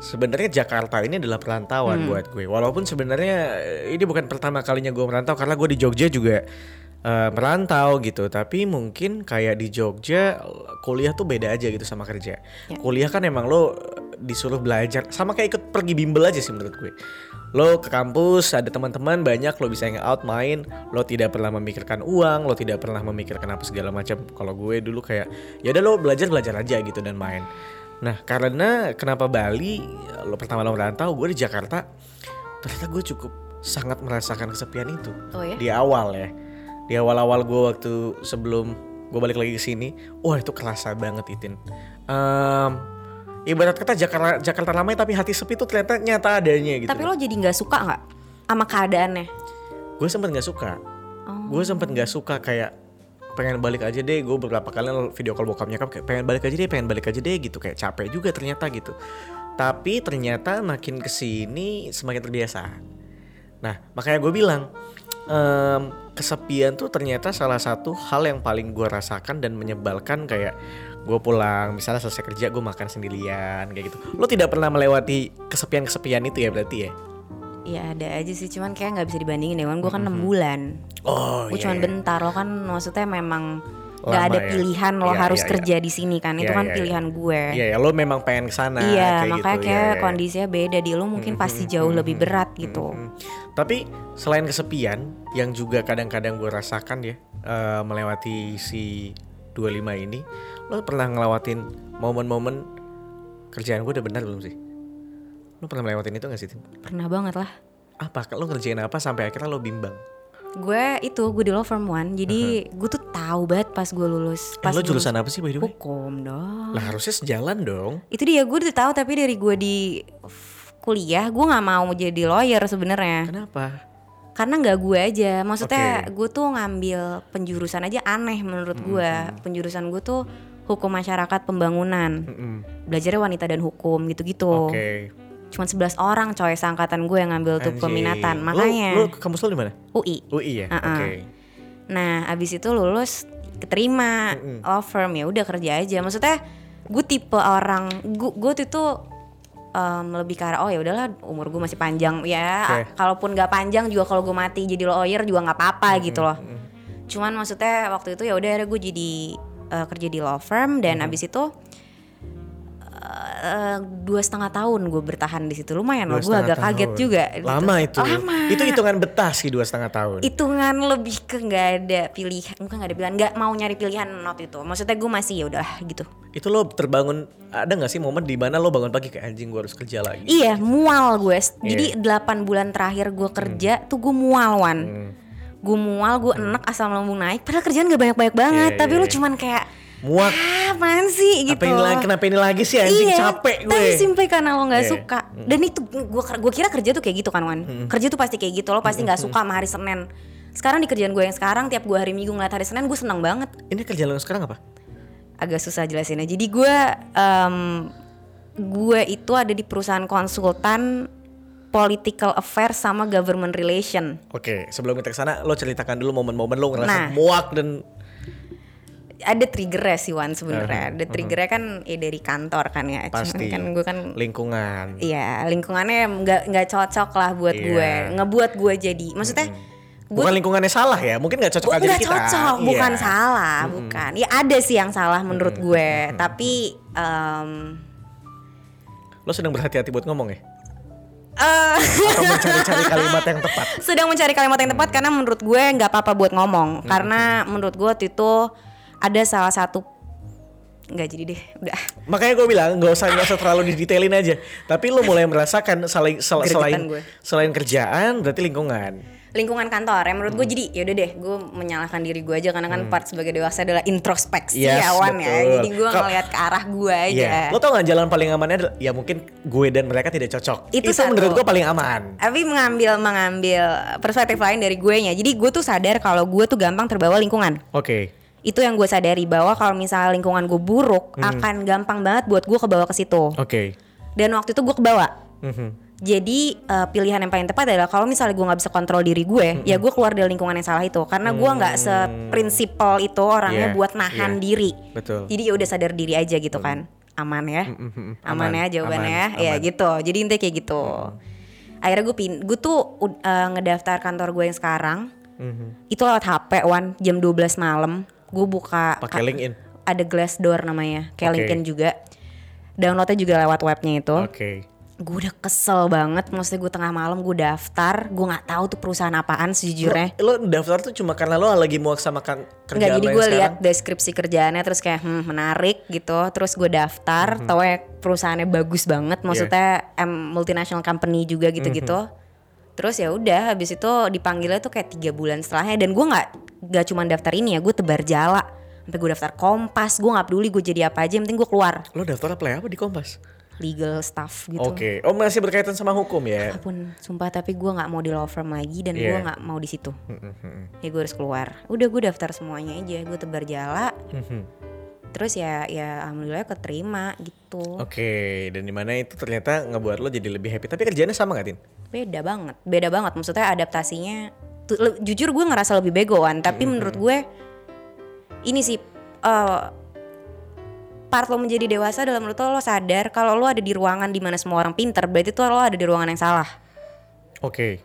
[0.00, 2.48] sebenarnya Jakarta ini adalah perantauan buat gue.
[2.48, 6.42] Walaupun sebenarnya eh, ini bukan pertama kalinya gue merantau karena gue di Jogja juga
[7.04, 8.26] eh, merantau gitu.
[8.26, 10.40] Tapi mungkin kayak di Jogja
[10.80, 12.40] kuliah tuh beda aja gitu sama kerja.
[12.40, 12.76] Ya.
[12.80, 13.76] Kuliah kan emang lo
[14.20, 16.92] disuruh belajar sama kayak ikut pergi bimbel aja sih menurut gue.
[17.50, 20.62] Lo ke kampus ada teman-teman banyak lo bisa out main,
[20.94, 24.22] lo tidak pernah memikirkan uang, lo tidak pernah memikirkan apa segala macam.
[24.22, 25.26] Kalau gue dulu kayak
[25.66, 27.42] ya udah lo belajar belajar aja gitu dan main.
[28.00, 29.80] Nah karena kenapa Bali
[30.24, 31.84] lo pertama lo merantau, gue di Jakarta
[32.60, 35.56] ternyata gue cukup sangat merasakan kesepian itu Oh ya?
[35.56, 36.28] di awal ya.
[36.88, 38.72] Di awal-awal gue waktu sebelum
[39.10, 41.54] gue balik lagi ke sini, wah itu kerasa banget itin.
[42.06, 42.70] Em,
[43.44, 46.88] ibarat kata Jakarta Jakarta ramai tapi hati sepi tuh ternyata nyata adanya gitu.
[46.88, 48.00] tapi lo jadi nggak suka nggak
[48.44, 49.24] sama keadaannya
[49.96, 50.72] gue sempet nggak suka
[51.20, 51.46] Oh.
[51.52, 52.74] gue sempet nggak suka kayak
[53.40, 56.56] pengen balik aja deh gue beberapa kali video call bokap nyokap kayak pengen balik aja
[56.60, 58.92] deh pengen balik aja deh gitu kayak capek juga ternyata gitu.
[59.56, 62.62] Tapi ternyata makin ke sini semakin terbiasa.
[63.64, 64.68] Nah makanya gue bilang
[65.24, 70.52] em, kesepian tuh ternyata salah satu hal yang paling gue rasakan dan menyebalkan kayak
[71.08, 73.96] gue pulang misalnya selesai kerja gue makan sendirian kayak gitu.
[74.20, 76.92] Lo tidak pernah melewati kesepian kesepian itu ya berarti ya
[77.62, 80.60] ya ada aja sih cuman kayak nggak bisa dibandingin deh kan gue kan enam bulan
[81.04, 81.84] oh gue iya, cuman iya.
[81.84, 83.44] bentar lo kan maksudnya memang
[84.00, 84.48] nggak ada ya?
[84.48, 85.50] pilihan lo Iya, harus iya, iya.
[85.52, 86.76] kerja di sini kan itu Iya, kan iya, iya.
[86.80, 89.64] pilihan gue Iya ya lo memang pengen ke sana iya kayak makanya gitu.
[89.68, 90.00] kayak Iya, iya, iya.
[90.00, 93.12] kondisinya beda di lo mungkin pasti jauh lebih berat gitu Hmm.
[93.52, 93.84] Tapi
[94.16, 95.00] selain kesepian
[95.36, 97.14] yang juga kadang-kadang gue rasakan ya
[97.44, 99.12] eh, melewati si
[99.52, 100.24] 25 ini,
[100.72, 101.58] lo pernah ngelewatin
[102.00, 102.64] momen-momen
[103.50, 104.54] kerjaan gue udah benar belum sih?
[105.60, 106.48] Lo pernah melewatin itu gak sih?
[106.48, 106.60] Tim?
[106.80, 107.50] pernah banget lah
[107.96, 108.24] Apa?
[108.32, 109.92] Lo ngerjain apa sampai akhirnya lo bimbang?
[110.50, 114.58] gue itu gue di law firm one jadi gue tuh tahu banget pas gue lulus
[114.58, 115.70] Eh, pas lo lulus jurusan apa sih by the way?
[115.70, 118.02] hukum dong Lah harusnya sejalan dong.
[118.08, 120.02] itu dia gue udah tahu tapi dari gue di
[120.80, 123.66] kuliah gue nggak mau jadi lawyer sebenarnya Kenapa?
[124.32, 126.18] karena nggak gue aja maksudnya Oke.
[126.18, 129.10] gue tuh ngambil penjurusan aja aneh menurut gue
[129.44, 130.26] penjurusan gue tuh
[130.66, 132.54] hukum masyarakat pembangunan Mm-mm.
[132.86, 135.14] belajarnya wanita dan hukum gitu-gitu Oke.
[135.50, 139.58] Cuman 11 orang coy seangkatan gue yang ngambil tuh peminatan makanya Lo, kampus lo di
[139.58, 139.70] mana?
[139.90, 140.66] UI UI ya?
[140.70, 140.86] Uh-uh.
[140.94, 141.08] Oke.
[141.90, 143.26] Nah, abis itu lulus
[143.58, 145.98] keterima law firm ya udah kerja aja.
[146.00, 146.38] Maksudnya
[146.86, 148.84] gue tipe orang gue gue tuh itu
[149.74, 152.64] em, lebih ke arah oh ya udahlah umur gue masih panjang ya.
[152.70, 152.94] Oke.
[152.94, 156.38] Kalaupun nggak panjang juga kalau gue mati jadi lawyer juga nggak apa-apa gitu loh.
[157.10, 159.10] Cuman maksudnya waktu itu ya udah gue jadi
[159.74, 161.50] eh, kerja di law firm dan abis itu
[164.00, 166.98] dua setengah tahun gue bertahan di situ lumayan loh gue agak kaget tahun.
[166.98, 167.46] juga gitu.
[167.46, 167.98] Lama itu.
[167.98, 170.18] lama Itu hitungan betah sih dua setengah tahun.
[170.20, 174.46] hitungan lebih ke nggak ada pilihan bukan nggak ada pilihan nggak mau nyari pilihan waktu
[174.46, 178.34] itu maksudnya gue masih ya udah gitu Itu lo terbangun ada nggak sih momen di
[178.34, 180.22] mana lo bangun pagi kayak anjing gue harus kerja lagi?
[180.22, 181.66] iya mual gue Iya.
[181.66, 185.10] jadi 8 bulan terakhir gue kerja tuh gue mual wan Hmm.
[185.58, 188.92] gue mual gue enek asam lambung naik padahal kerjaan gak banyak banyak banget Iya, tapi
[188.92, 189.12] iya, lu iya.
[189.12, 189.64] cuman kayak
[190.00, 190.30] Muak.
[190.30, 192.00] ah apaan sih gitu Apa ini lagi?
[192.00, 193.70] Kenapa ini lagi sih anjing iya, capek gue.
[193.70, 194.90] tapi simpel karena lo nggak Iya.
[194.90, 198.36] suka dan itu gue gue kira kerja tuh kayak gitu kan wan kerja tuh pasti
[198.36, 200.08] kayak gitu lo pasti nggak suka sama hari senin
[200.50, 203.18] sekarang di kerjaan gue yang sekarang tiap gue hari minggu ngeliat hari senin gue seneng
[203.18, 204.56] banget Ini kerjaan lo sekarang apa?
[205.36, 206.24] agak susah jelasinnya.
[206.26, 206.74] Jadi gue
[207.14, 207.56] em,
[208.54, 211.08] gue itu ada di perusahaan konsultan
[211.68, 214.20] political affairs sama government relation.
[214.28, 217.08] Oke, sebelum kita ke sana lo ceritakan dulu momen-momen lo ngerasa Nah.
[217.10, 217.80] muak dan
[219.20, 220.90] Ada triggernya sih Wan sebenarnya.
[220.90, 223.04] Ada triggernya kan ya dari kantor kan ya.
[223.06, 224.96] Cuman pasti kan gue kan lingkungan.
[224.96, 227.64] Iya lingkungannya nggak nggak cocok lah buat Iya.
[227.64, 227.90] gue.
[228.16, 229.08] Ngebuat gue jadi.
[229.12, 229.46] Maksudnya
[230.06, 232.10] gue Bukan lingkungannya salah ya, mungkin nggak cocok aja kita.
[232.10, 232.66] cocok, Iya.
[232.66, 234.10] bukan salah, bukan.
[234.14, 237.78] Ya ada sih yang salah menurut gue, tapi em,
[239.20, 240.38] Lo sedang berhati-hati buat ngomong ya?
[241.32, 241.76] eh,
[242.10, 243.66] Atau mencari-cari kalimat yang tepat?
[243.86, 247.86] sedang mencari kalimat yang tepat karena menurut gue nggak apa-apa buat ngomong karena menurut gue
[247.86, 248.32] waktu itu
[249.00, 249.80] ada salah satu
[250.86, 254.34] nggak jadi deh udah Makanya gue bilang nggak usah nggak usah terlalu didetailin aja.
[254.64, 257.00] Tapi lo mulai merasakan selain sel- selain gue.
[257.20, 258.94] selain kerjaan berarti lingkungan.
[259.30, 262.90] lingkungan kantor ya menurut gue jadi yaudah deh gue menyalahkan diri gue aja karena kan
[262.90, 266.90] part sebagai dewasa adalah introspeksi Yes, ya Wan ya jadi gue ngeliat ke arah gue
[266.90, 267.54] aja Iya.
[267.54, 270.74] Lo tau gak jalan paling amannya adalah ya mungkin gue dan mereka tidak cocok.
[270.74, 271.14] Itu satu.
[271.14, 272.18] menurut gue paling aman.
[272.18, 273.62] tapi mengambil mengambil
[274.02, 277.62] perspektif lain dari gue nya jadi gue tuh sadar kalau gue tuh gampang terbawa lingkungan
[277.70, 278.10] Oke.
[278.42, 281.28] Itu yang gue sadari bahwa kalau misalnya lingkungan gue buruk Hmm.
[281.30, 283.76] akan gampang banget buat gue kebawa ke situ Oke.
[284.12, 285.06] dan waktu itu gue kebawa
[285.40, 285.68] Mhm.
[285.98, 289.60] jadi eh, pilihan yang paling tepat adalah kalau misalnya gue nggak bisa kontrol diri gue,
[289.64, 291.04] ya gue keluar dari lingkungan yang salah itu.
[291.04, 294.40] Karena gue nggak seprinsipal itu orangnya Yeah, buat nahan yeah.
[294.40, 294.70] diri.
[294.92, 295.28] Betul.
[295.28, 298.20] Jadi ya udah sadar diri aja gitu kan, aman ya, mhm.
[298.22, 299.66] aman, Aman, ya jawabannya aman, ya, ya aman.
[299.66, 299.90] gitu.
[300.02, 300.82] Jadi intinya kayak gitu.
[301.80, 302.78] Akhirnya gue pin, gue tuh
[303.20, 304.98] eh, ngedaftar kantor gue yang sekarang.
[305.36, 305.88] Mhm.
[305.88, 308.04] Itu lewat HP Wan jam 12 malam.
[308.30, 309.52] Gue buka Pakai ka- LinkedIn.
[309.82, 311.36] ada Glassdoor namanya, kayak Oke.
[311.36, 311.90] LinkedIn juga.
[312.74, 314.50] Downloadnya juga lewat webnya itu Oke.
[314.96, 319.12] gue udah kesel banget maksudnya gue tengah malam gue daftar gue nggak tahu tuh perusahaan
[319.14, 322.88] apaan sejujurnya Lo, lo daftar tuh cuma karena lo lagi muak sama kan Enggak kerjaan
[322.90, 327.26] jadi lo yang gue lihat deskripsi kerjaannya terus kayak hmm, menarik gitu terus gue daftar
[327.34, 327.46] Mhm.
[327.46, 332.19] tau ya perusahaannya bagus banget maksudnya em, multinational company juga gitu-gitu Mhm.
[332.80, 336.26] Terus ya udah habis itu dipanggilnya tuh kayak tiga bulan setelahnya dan gue nggak
[336.64, 338.40] nggak cuma daftar ini ya gue tebar jala
[338.82, 341.84] sampai gue daftar kompas gue nggak peduli gue jadi apa aja yang penting gue keluar
[341.92, 343.20] Lo daftar apply apa di Kompas?
[343.60, 345.04] legal stuff gitu Oke.
[345.04, 346.48] Oh masih berkaitan sama hukum ya?
[346.48, 349.20] apa pun sumpah tapi gue nggak mau di law firm lagi dan gue Iya.
[349.20, 349.92] nggak mau di situ
[350.80, 353.92] ya gue harus keluar udah gue daftar semuanya aja gue tebar jala.
[355.10, 360.30] Terus ya ya alhamdulillah keterima gitu Oke, dan di mana itu ternyata ngebuat lo jadi
[360.30, 360.70] lebih happy.
[360.70, 361.58] Tapi kerjanya sama gak, Tin?
[361.90, 364.30] beda banget beda banget maksudnya adaptasinya
[365.02, 367.16] jujur gue ngerasa lebih begoan tapi menurut gue
[368.46, 368.78] ini sih
[369.26, 369.62] eh,
[371.10, 374.22] part lo menjadi dewasa dalam menurut lo, lo sadar kalau lo ada di ruangan di
[374.22, 376.48] mana semua orang pinter berarti tuh lo ada di ruangan yang salah
[377.40, 377.80] Oke.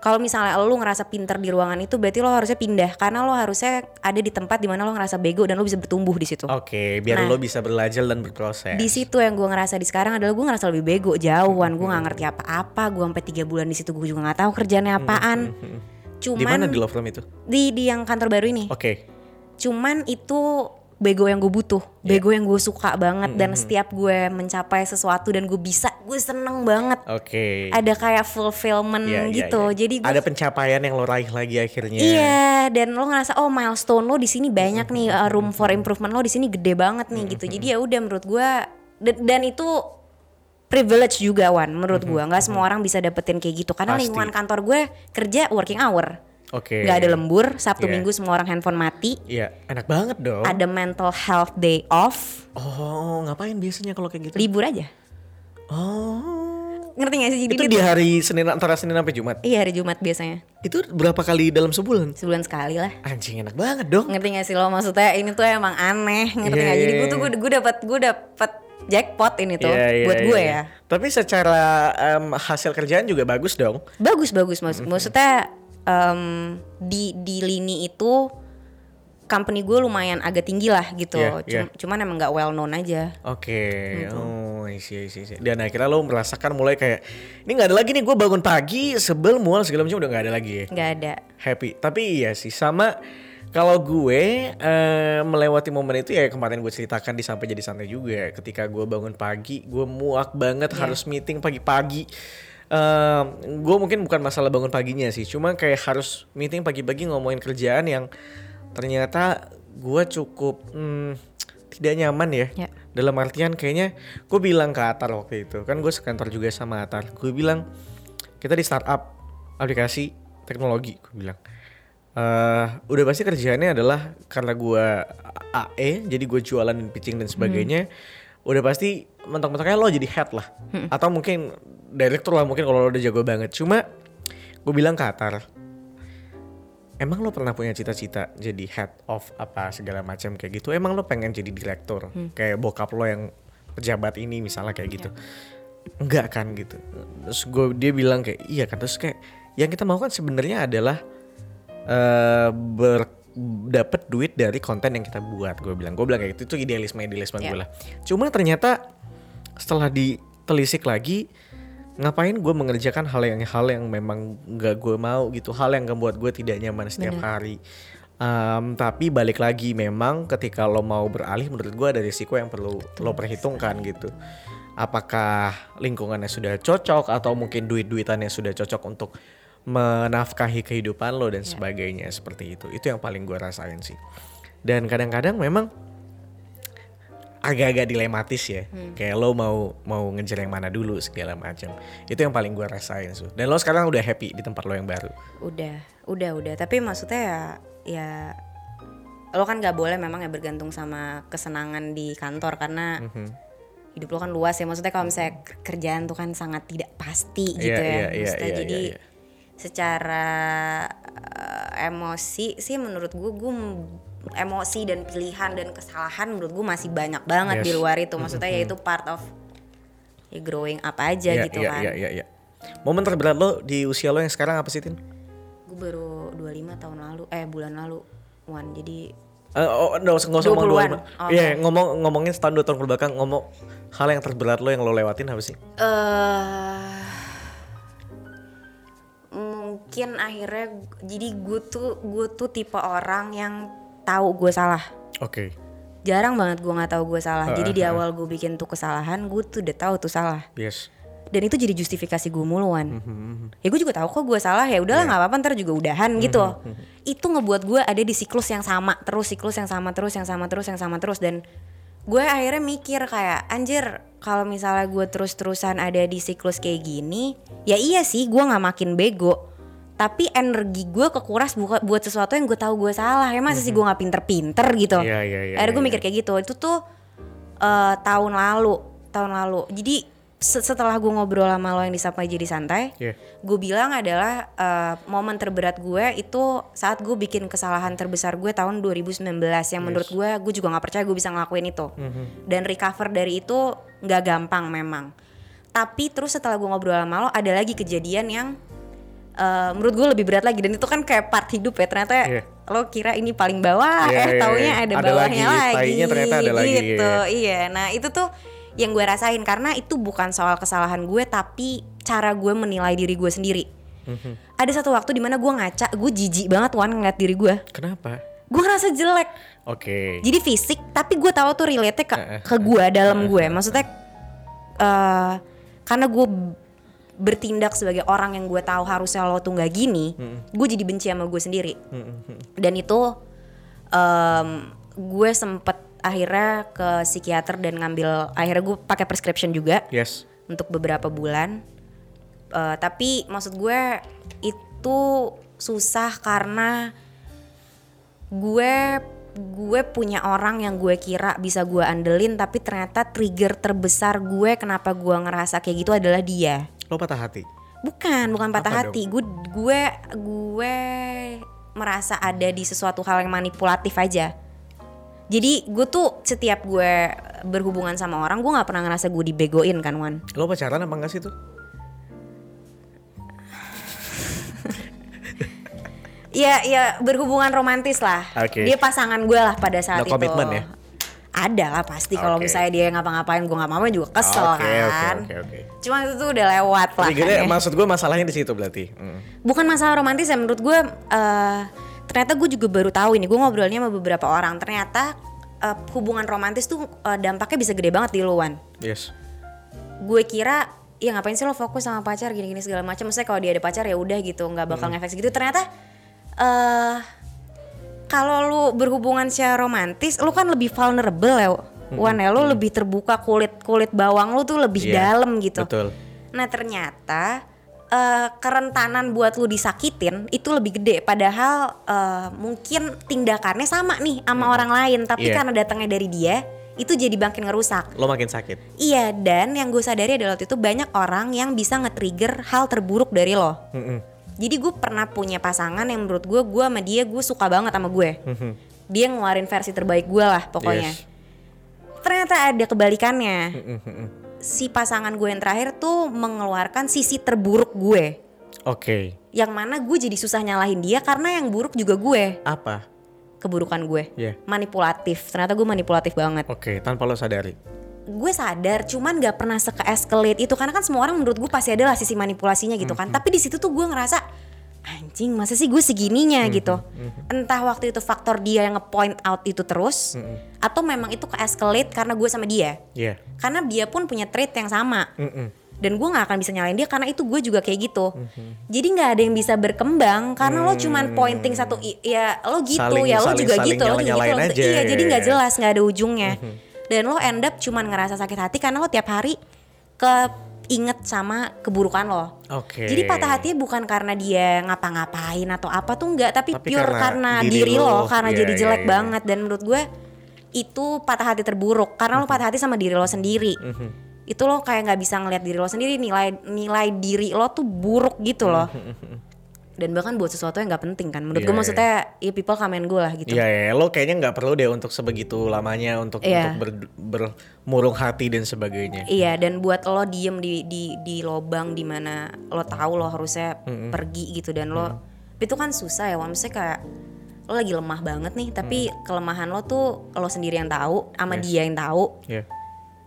[0.00, 3.84] Kalau misalnya lo ngerasa pinter di ruangan itu berarti lo harusnya pindah karena lo harusnya
[4.00, 6.48] ada di tempat di mana lo ngerasa bego dan lo bisa bertumbuh di situ.
[6.48, 7.28] Oke, biar Nah.
[7.28, 8.80] lo bisa belajar dan berproses.
[8.80, 12.02] Di situ yang gue ngerasa di sekarang adalah gue ngerasa lebih bego jauhan gue nggak
[12.08, 15.52] ngerti apa-apa gue sampai tiga bulan di situ gue juga nggak tahu kerjanya apaan.
[16.20, 17.20] Di mana Cuman di law firm itu?
[17.44, 18.72] di di yang kantor baru ini.
[18.72, 19.04] Oke.
[19.56, 20.64] Cuman itu
[21.00, 22.20] bego yang gue butuh, Iya.
[22.20, 26.60] bego yang gue suka banget dan setiap gue mencapai sesuatu dan gue bisa, gue seneng
[26.68, 27.00] banget.
[27.08, 27.72] Oke.
[27.72, 29.72] Ada kayak fulfillment Iya, iya, gitu.
[29.72, 29.76] iya.
[29.80, 31.96] Jadi gue ada pencapaian yang lo raih lagi akhirnya.
[31.96, 36.12] Iya, dan lo ngerasa oh milestone lo di sini banyak nih, uh, room for improvement
[36.12, 37.48] lo di sini gede banget nih gitu.
[37.48, 38.68] Jadi ya udah menurut gua
[39.00, 39.64] dan, itu
[40.68, 42.28] privilege juga Wan menurut gua.
[42.28, 44.04] nggak semua orang bisa dapetin kayak gitu karena Pasti.
[44.06, 46.20] lingkungan kantor gue kerja working hour.
[46.50, 46.82] Oke.
[46.82, 47.92] nggak ada lembur, Sabtu Iya.
[47.94, 49.14] Minggu semua orang handphone mati.
[49.24, 50.42] Iya, enak banget dong.
[50.42, 54.36] Ada mental health day off, Oh, ngapain biasanya kalau kayak gitu?
[54.36, 54.90] libur aja.
[55.70, 56.90] Oh.
[56.92, 57.40] Ngerti gak sih?
[57.46, 59.36] Jadi Itu di hari Senin antara Senin sampai Jumat.
[59.40, 60.42] Iya hari Jumat biasanya.
[60.60, 62.12] Itu berapa kali dalam sebulan?
[62.12, 62.90] Sebulan sekali lah.
[63.00, 64.10] Anjing enak banget dong.
[64.10, 67.06] ngerti gak sih lo maksudnya ini tuh emang aneh ngerti Iya, gak jadi iya, gue
[67.08, 68.50] tuh gue gue dapat gue dapat
[68.82, 70.50] jackpot ini tuh Iya, iya, buat iya, gue iya.
[70.50, 70.60] ya
[70.90, 71.62] Tapi secara
[71.96, 73.80] em, hasil kerjaan juga bagus dong.
[73.96, 75.46] bagus bagus maksud maksudnya
[75.90, 76.20] em,
[76.78, 78.30] di di lini itu
[79.26, 81.62] company gue lumayan agak tinggi lah gitu Iya, iya.
[81.64, 83.62] Cum- cuman emang nggak well known aja Oke,
[84.10, 85.34] oh isi isi isi.
[85.36, 87.02] Dan akhirnya lo merasakan mulai kayak
[87.42, 90.32] ini nggak ada lagi nih gue bangun pagi sebel mual segala macam udah nggak ada
[90.32, 90.64] lagi ya.
[90.66, 91.74] nggak ada Happy.
[91.74, 92.98] Tapi iya sih sama
[93.50, 98.30] kalau gue eh, melewati momen itu ya kemarin gue ceritakan di sampai jadi santai juga.
[98.30, 102.06] Ketika gue bangun pagi, gue muak banget harus meeting pagi-pagi.
[102.70, 103.26] Em,
[103.66, 108.06] gue mungkin bukan masalah bangun paginya sih, cuma kayak harus meeting pagi-pagi ngomongin kerjaan yang
[108.78, 111.18] ternyata gue cukup hmm,
[111.74, 112.46] tidak nyaman ya.
[112.54, 112.68] Ya.
[112.94, 117.10] Dalam artian kayaknya gue bilang ke Atar waktu itu, kan gue sekantor juga sama Atar.
[117.10, 117.66] Gue bilang
[118.38, 119.18] kita di startup
[119.58, 120.14] aplikasi
[120.46, 121.38] teknologi, gue bilang.
[122.10, 124.84] eh udah pasti kerjaannya adalah karena gue
[125.58, 127.90] AE, jadi gue jualan dan pitching dan sebagainya.
[128.46, 130.46] Udah pasti mentok-mentoknya lo jadi head lah,
[130.90, 131.54] atau mungkin
[131.90, 133.50] director lah mungkin kalau lo udah jago banget.
[133.54, 133.82] Cuma
[134.60, 135.42] gue bilang ke Atar,
[137.00, 140.68] Emang lo pernah punya cita-cita jadi head of apa segala macam kayak gitu?
[140.76, 142.12] Emang lo pengen jadi direktur?
[142.36, 143.32] Kayak bokap lo yang
[143.72, 145.08] pejabat ini misalnya kayak gitu.
[145.96, 146.76] Enggak kan gitu.
[147.24, 149.16] Terus gue dia bilang kayak iya kan terus kayak
[149.56, 151.00] yang kita mau kan sebenarnya adalah
[151.88, 153.08] eh ber
[153.72, 157.00] dapat duit dari konten yang kita buat gue bilang gue bilang kayak gitu itu idealisme
[157.00, 157.54] idealisme Ya.
[157.54, 157.68] gue lah
[158.02, 158.90] cuma ternyata
[159.54, 161.30] setelah ditelisik lagi
[162.00, 166.16] ngapain gue mengerjakan hal yang hal yang memang nggak gue mau gitu hal yang membuat
[166.16, 167.60] gue tidak nyaman setiap hari.
[168.20, 172.80] Em, tapi balik lagi memang ketika lo mau beralih menurut gue ada risiko yang perlu
[172.80, 174.08] lo perhitungkan gitu.
[174.80, 179.12] Apakah lingkungannya sudah cocok atau mungkin duit-duitannya sudah cocok untuk
[179.68, 182.66] menafkahi kehidupan lo dan sebagainya seperti itu.
[182.72, 183.96] Itu yang paling gue rasain sih.
[184.64, 185.68] Dan kadang-kadang memang
[187.40, 188.62] agak-agak dilematis ya.
[188.92, 191.72] Kayak lo mau mau ngejar yang mana dulu segala macam.
[192.04, 194.84] Itu yang paling gue rasain su dan lo sekarang udah happy di tempat lo yang
[194.84, 195.08] baru?
[195.40, 196.54] Udah udah udah.
[196.54, 197.38] Tapi maksudnya ya
[197.82, 198.08] ya
[199.30, 203.26] lo kan nggak boleh memang ya bergantung sama kesenangan di kantor karena Mhm.
[203.94, 204.66] hidup lo kan luas ya.
[204.66, 207.90] Maksudnya kalau misalnya ker- kerjaan tuh kan sangat tidak pasti Iya, gitu ya.
[207.90, 208.98] iya, iya, maksudnya iya, jadi iya, iya.
[209.56, 210.26] secara
[211.30, 213.52] eh, emosi sih menurut gue gue
[214.30, 217.66] emosi dan pilihan dan kesalahan menurut gue masih banyak banget Yes.
[217.66, 219.20] di luar itu maksudnya ya itu part of
[220.28, 222.24] ya growing up aja Iya, gitu iya, kan Iya, iya, iya.
[222.82, 224.94] Momen terberat lo di usia lo yang sekarang apa sih, Tin?
[225.64, 226.42] gue baru 25
[226.76, 227.98] tahun lalu eh bulan lalu
[228.44, 229.14] Wan jadi
[229.50, 230.90] Eh, oh, usah, nggak usah ngomong 20-an.
[230.94, 231.18] 25.
[231.18, 231.58] Oh, Iya, oke.
[231.58, 233.42] ngomong ngomongin setahun dua tahun ke belakang, ngomong
[233.90, 235.58] hal yang terberat lo yang lo lewatin apa sih?
[235.74, 237.02] eh
[239.30, 240.66] mungkin akhirnya
[241.00, 243.54] jadi gue tuh gue tuh tipe orang yang
[244.10, 244.82] tahu gue salah.
[245.22, 245.54] Oke.
[246.00, 247.52] jarang banget gue nggak tahu gue salah.
[247.52, 250.42] Jadi di awal gue bikin tuh kesalahan gue tuh udah tahu tuh salah.
[250.56, 250.88] Yes.
[251.30, 252.98] dan itu jadi justifikasi gue muluan.
[253.62, 254.66] Ya gue juga tahu kok gue salah.
[254.66, 256.58] Ya udahlah nggak apa-apa ntar juga udahan gitu.
[257.06, 260.50] Itu ngebuat gue ada di siklus yang sama terus siklus yang sama terus yang sama
[260.50, 261.22] terus yang sama terus.
[261.22, 261.46] Dan
[262.08, 267.36] gue akhirnya mikir kayak anjir kalau misalnya gue terus-terusan ada di siklus kayak gini
[267.68, 269.52] ya iya sih gue nggak makin bego
[270.00, 273.28] tapi energi gue kekuras buka- buat sesuatu yang gue tahu gue salah.
[273.28, 274.96] Ya masa sih gue nggak pinter-pinter gitu?
[274.96, 276.32] Iya, iya, iya, akhirnya gue iya, mikir kayak gitu.
[276.40, 276.80] Itu tuh
[277.60, 278.80] eh, tahun lalu
[279.12, 279.68] tahun lalu.
[279.70, 279.96] Jadi
[280.40, 283.12] se- setelah gue ngobrol sama lo yang disapa jadi santai Iya.
[283.44, 288.80] gue bilang adalah eh, momen terberat gue itu saat gue bikin kesalahan terbesar gue tahun
[288.80, 289.20] 2019
[289.68, 291.92] yang menurut gue gue juga nggak percaya gue bisa ngelakuin itu.
[292.48, 295.12] Dan recover dari itu nggak gampang memang.
[295.70, 298.48] Tapi terus setelah gue ngobrol sama lo ada lagi kejadian yang
[299.32, 302.42] eh, menurut gue lebih berat lagi dan itu kan kayak part hidup ya ternyata Iya.
[302.66, 304.74] lo kira ini paling bawah Iya, eh iya, taunya iya.
[304.80, 307.24] ada Ada bawahnya lagi, lagi, ternyata ada lagi, gitu iya.
[307.28, 308.28] iya nah itu tuh
[308.72, 313.28] yang gue rasain karena itu bukan soal kesalahan gue tapi cara gue menilai diri gue
[313.28, 313.64] sendiri
[314.00, 314.56] Mhm.
[314.56, 318.16] ada satu waktu di mana gue ngaca gue jijik banget wan ngeliat diri gue Kenapa?
[318.44, 319.28] gue ngerasa jelek
[319.64, 320.18] Oke.
[320.20, 323.84] jadi fisik tapi gue tahu tuh relate ke Eh, eh, ke gue dalam gue maksudnya
[324.76, 325.34] eh
[325.82, 326.24] karena gue
[327.20, 330.16] bertindak sebagai orang yang gue tahu harusnya lo tuh nggak gini
[330.50, 331.74] gue jadi benci sama gue sendiri
[332.56, 333.12] dan itu
[333.92, 334.48] em,
[334.96, 340.24] gue sempet akhirnya ke psikiater dan ngambil akhirnya gue pakai prescription juga Yes.
[340.48, 341.60] untuk beberapa bulan.
[342.50, 344.00] Eh, tapi maksud gue
[344.40, 345.00] itu
[345.54, 346.90] susah karena
[348.32, 348.74] gue
[349.30, 354.90] gue punya orang yang gue kira bisa gue andelin tapi ternyata trigger terbesar gue kenapa
[354.96, 356.66] gue ngerasa kayak gitu adalah dia.
[356.90, 357.46] Lo patah hati.
[357.80, 359.06] Bukan, bukan patah Apa hati.
[359.06, 359.22] Gue
[359.54, 359.80] gue
[360.18, 360.74] gue
[361.72, 364.34] merasa ada di sesuatu hal yang manipulatif aja.
[365.30, 367.14] Jadi gue tuh setiap gue
[367.46, 370.14] berhubungan sama orang gue nggak pernah ngerasa gue dibegoin kan Wan.
[370.34, 371.30] Lo pacaran apa enggak sih tuh?
[376.30, 378.22] Ya ya berhubungan romantis lah.
[378.38, 378.62] Oke.
[378.62, 380.14] Dia pasangan gue lah pada saat No itu.
[380.14, 380.62] komitmen ya?
[381.30, 382.50] Ada lah pasti kalau Oke.
[382.50, 385.16] misalnya dia ngapa-ngapain gue nggak mau juga kesel oke, kan.
[385.22, 385.58] oke, oke.
[385.78, 387.06] Cuma itu tuh udah lewat lah.
[387.06, 387.52] Triggernya kan ya.
[387.54, 388.84] maksud gue masalahnya di situ berarti.
[388.90, 389.18] Mm.
[389.40, 391.60] bukan masalah romantis ya menurut gue eh,
[392.04, 395.14] ternyata gue juga baru tahu ini gue ngobrolnya sama beberapa orang ternyata
[395.62, 399.14] eh, hubungan romantis tuh eh, dampaknya bisa gede banget di luan Yes.
[400.02, 400.66] gue kira
[400.98, 403.86] ya ngapain sih lo fokus sama pacar gini-gini segala macam maksudnya kalau dia ada pacar
[403.86, 405.64] ya udah gitu nggak bakal ngefek gitu ternyata
[406.36, 406.96] eh
[408.10, 411.50] kalau lu berhubungan secara romantis lu kan lebih vulnerable ya
[411.90, 415.90] Wan ya lu lebih terbuka kulit kulit bawang lu tuh lebih Iya, dalam gitu Betul.
[416.30, 417.42] Nah ternyata
[417.90, 421.02] eh, kerentanan buat lu disakitin itu lebih gede.
[421.02, 425.42] Padahal eh, mungkin tindakannya sama nih sama orang lain, tapi Iya.
[425.42, 426.46] karena datangnya dari dia
[426.78, 427.98] itu jadi makin ngerusak.
[427.98, 428.78] Lo makin sakit.
[428.78, 433.10] Iya dan yang gue sadari adalah waktu itu banyak orang yang bisa nge-trigger hal terburuk
[433.10, 433.58] dari lo.
[433.74, 433.98] Mm-mm.
[434.40, 437.86] Jadi gue pernah punya pasangan yang menurut gue gue sama dia gue suka banget sama
[437.86, 438.16] gue.
[438.24, 438.50] Mhm.
[438.88, 440.90] Dia ngeluarin versi terbaik gue lah pokoknya.
[440.90, 441.04] Yes.
[442.00, 443.38] Ternyata ada kebalikannya.
[443.52, 444.06] Mm-mm.
[444.40, 448.16] Si pasangan gue yang terakhir tuh mengeluarkan sisi terburuk gue.
[448.62, 449.16] Oke.
[449.30, 452.82] yang mana gue jadi susah nyalahin dia karena yang buruk juga gue Apa?
[453.38, 454.36] keburukan gue Iya.
[454.44, 457.54] manipulatif ternyata gue manipulatif banget Oke, tanpa lo sadari.
[458.10, 461.70] Gue sadar cuman gak pernah seke escalate itu karena kan semua orang menurut gue pasti
[461.70, 463.08] ada lah sisi manipulasinya gitu kan.
[463.08, 464.18] Tapi di situ tuh gue ngerasa
[464.80, 466.42] anjing masa sih gue segininya?
[466.48, 466.72] Gitu.
[467.28, 470.16] entah waktu itu faktor dia yang nge-point out itu terus
[470.58, 472.80] atau memang itu ke escalate karena gue sama dia.
[472.92, 473.20] Iya.
[473.36, 475.06] karena dia pun punya trait yang sama.
[475.16, 475.48] Mm-mm.
[475.80, 478.12] dan gue nggak akan bisa nyalain dia karena itu gue juga kayak gitu.
[478.68, 483.08] Jadi nggak ada yang bisa berkembang karena lo cuman pointing satu ya lo gitu Saling-
[483.08, 484.44] ya lo saling- juga saling gitu lo juga gitu.
[484.44, 484.60] aja.
[484.60, 486.32] iya jadi nggak jelas nggak ada ujungnya
[486.90, 489.38] dan lo end up cuman ngerasa sakit hati karena lo tiap hari
[489.94, 490.12] ke
[490.70, 492.42] inget sama keburukan lo.
[492.50, 492.86] Oke.
[492.86, 496.98] Jadi patah hati bukan karena dia ngapa-ngapain atau apa tuh enggak, tapi, Tapi pure karena
[496.98, 497.86] karena, diri diri, lo.
[497.86, 498.88] lo, karena Iya, jadi iya, jelek iya.
[498.90, 499.80] banget dan menurut gue
[500.50, 502.32] itu patah hati terburuk karena lo Mhm.
[502.34, 503.54] patah hati sama diri lo sendiri.
[504.26, 508.18] Itu lo kayak nggak bisa ngelihat diri lo sendiri, nilai nilai diri lo tuh buruk
[508.22, 508.66] gitu loh.
[509.80, 511.24] Dan bahkan buat sesuatu yang nggak penting kan.
[511.24, 511.58] Menurut Iya, gue iya.
[511.58, 513.32] maksudnya ya people come and go lah gitu.
[513.32, 516.52] Iya, ya, lo kayaknya nggak perlu deh untuk sebegitu lamanya untuk Iya.
[516.52, 519.06] untuk ber- bermurung hati dan sebagainya.
[519.06, 523.56] Iya dan buat lo diem di di di lobang di mana lo tahu lo harusnya
[523.88, 525.00] pergi gitu dan lo
[525.36, 526.78] itu kan susah ya maksudnya kayak
[527.46, 531.42] lo lagi lemah banget nih tapi kelemahan lo tuh lo sendiri yang tahu sama Yes.
[531.42, 532.42] dia yang tahu Iya.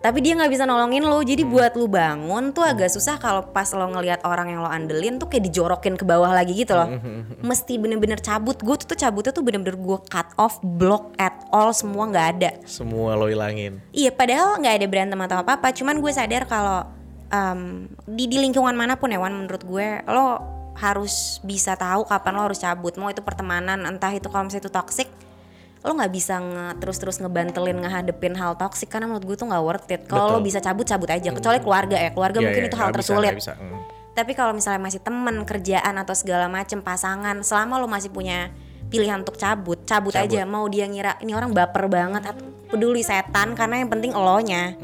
[0.04, 1.24] Tapi dia nggak bisa nolongin lo.
[1.24, 5.16] Jadi buat lo bangun tuh agak susah kalau pas lo ngelihat orang yang lo andelin
[5.16, 6.92] tuh kayak dijorokin ke bawah lagi gitu loh.
[7.40, 8.60] Mesti bener-bener cabut.
[8.60, 12.52] Gue tuh, tuh cabutnya tuh bener-bener gue cut off block at all semua nggak ada.
[12.68, 13.80] Semua lo ilangin.
[13.96, 15.72] Iya, padahal nggak ada berantem atau apa-apa.
[15.72, 16.84] Cuman gue sadar kalau
[17.32, 20.44] em, di, di lingkungan mana pun ya, Wan, menurut gue lo
[20.76, 22.92] harus bisa tahu kapan lo harus cabut.
[23.00, 25.08] Mau itu pertemanan, entah itu kalau misalnya itu toxic,
[25.84, 29.92] lo nggak bisa nge- terus-terus ngebantelin ngehadepin hal toxic karena menurut gue tuh nggak worth
[29.92, 30.02] it.
[30.08, 31.30] Kalau lo bisa cabut cabut aja.
[31.30, 33.30] Kecuali keluarga ya, keluarga Iya, mungkin iya, itu hal nggak bisa, tersulit.
[33.36, 33.54] nggak bisa.
[33.60, 33.80] Mm.
[34.14, 38.48] Tapi kalau misalnya masih temen, kerjaan atau segala macem pasangan, selama lo masih punya
[38.88, 40.30] pilihan untuk cabut, cabut, Cabut.
[40.32, 40.46] aja.
[40.46, 44.78] Mau dia ngira ini orang baper banget, atau peduli setan karena yang penting elonya.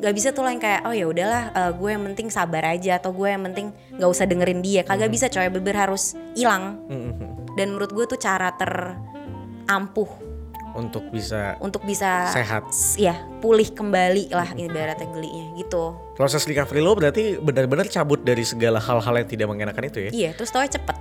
[0.00, 2.96] Gak bisa tuh lo yang kayak oh ya udahlah, eh, gue yang penting sabar aja
[2.96, 4.82] atau gue yang penting nggak usah dengerin dia.
[4.82, 6.80] Kagak bisa coy, beber harus hilang.
[7.52, 10.08] Dan menurut gue tuh cara terampuh
[10.72, 12.64] Untuk bisa untuk bisa Sehat.
[12.96, 15.92] ya pulih kembali lah ibaratnya gelinya gitu.
[16.16, 20.10] proses recovery lo berarti benar-benar cabut dari segala hal-hal yang tidak mengenakan itu ya.
[20.10, 20.96] Iya, terus tau cepet.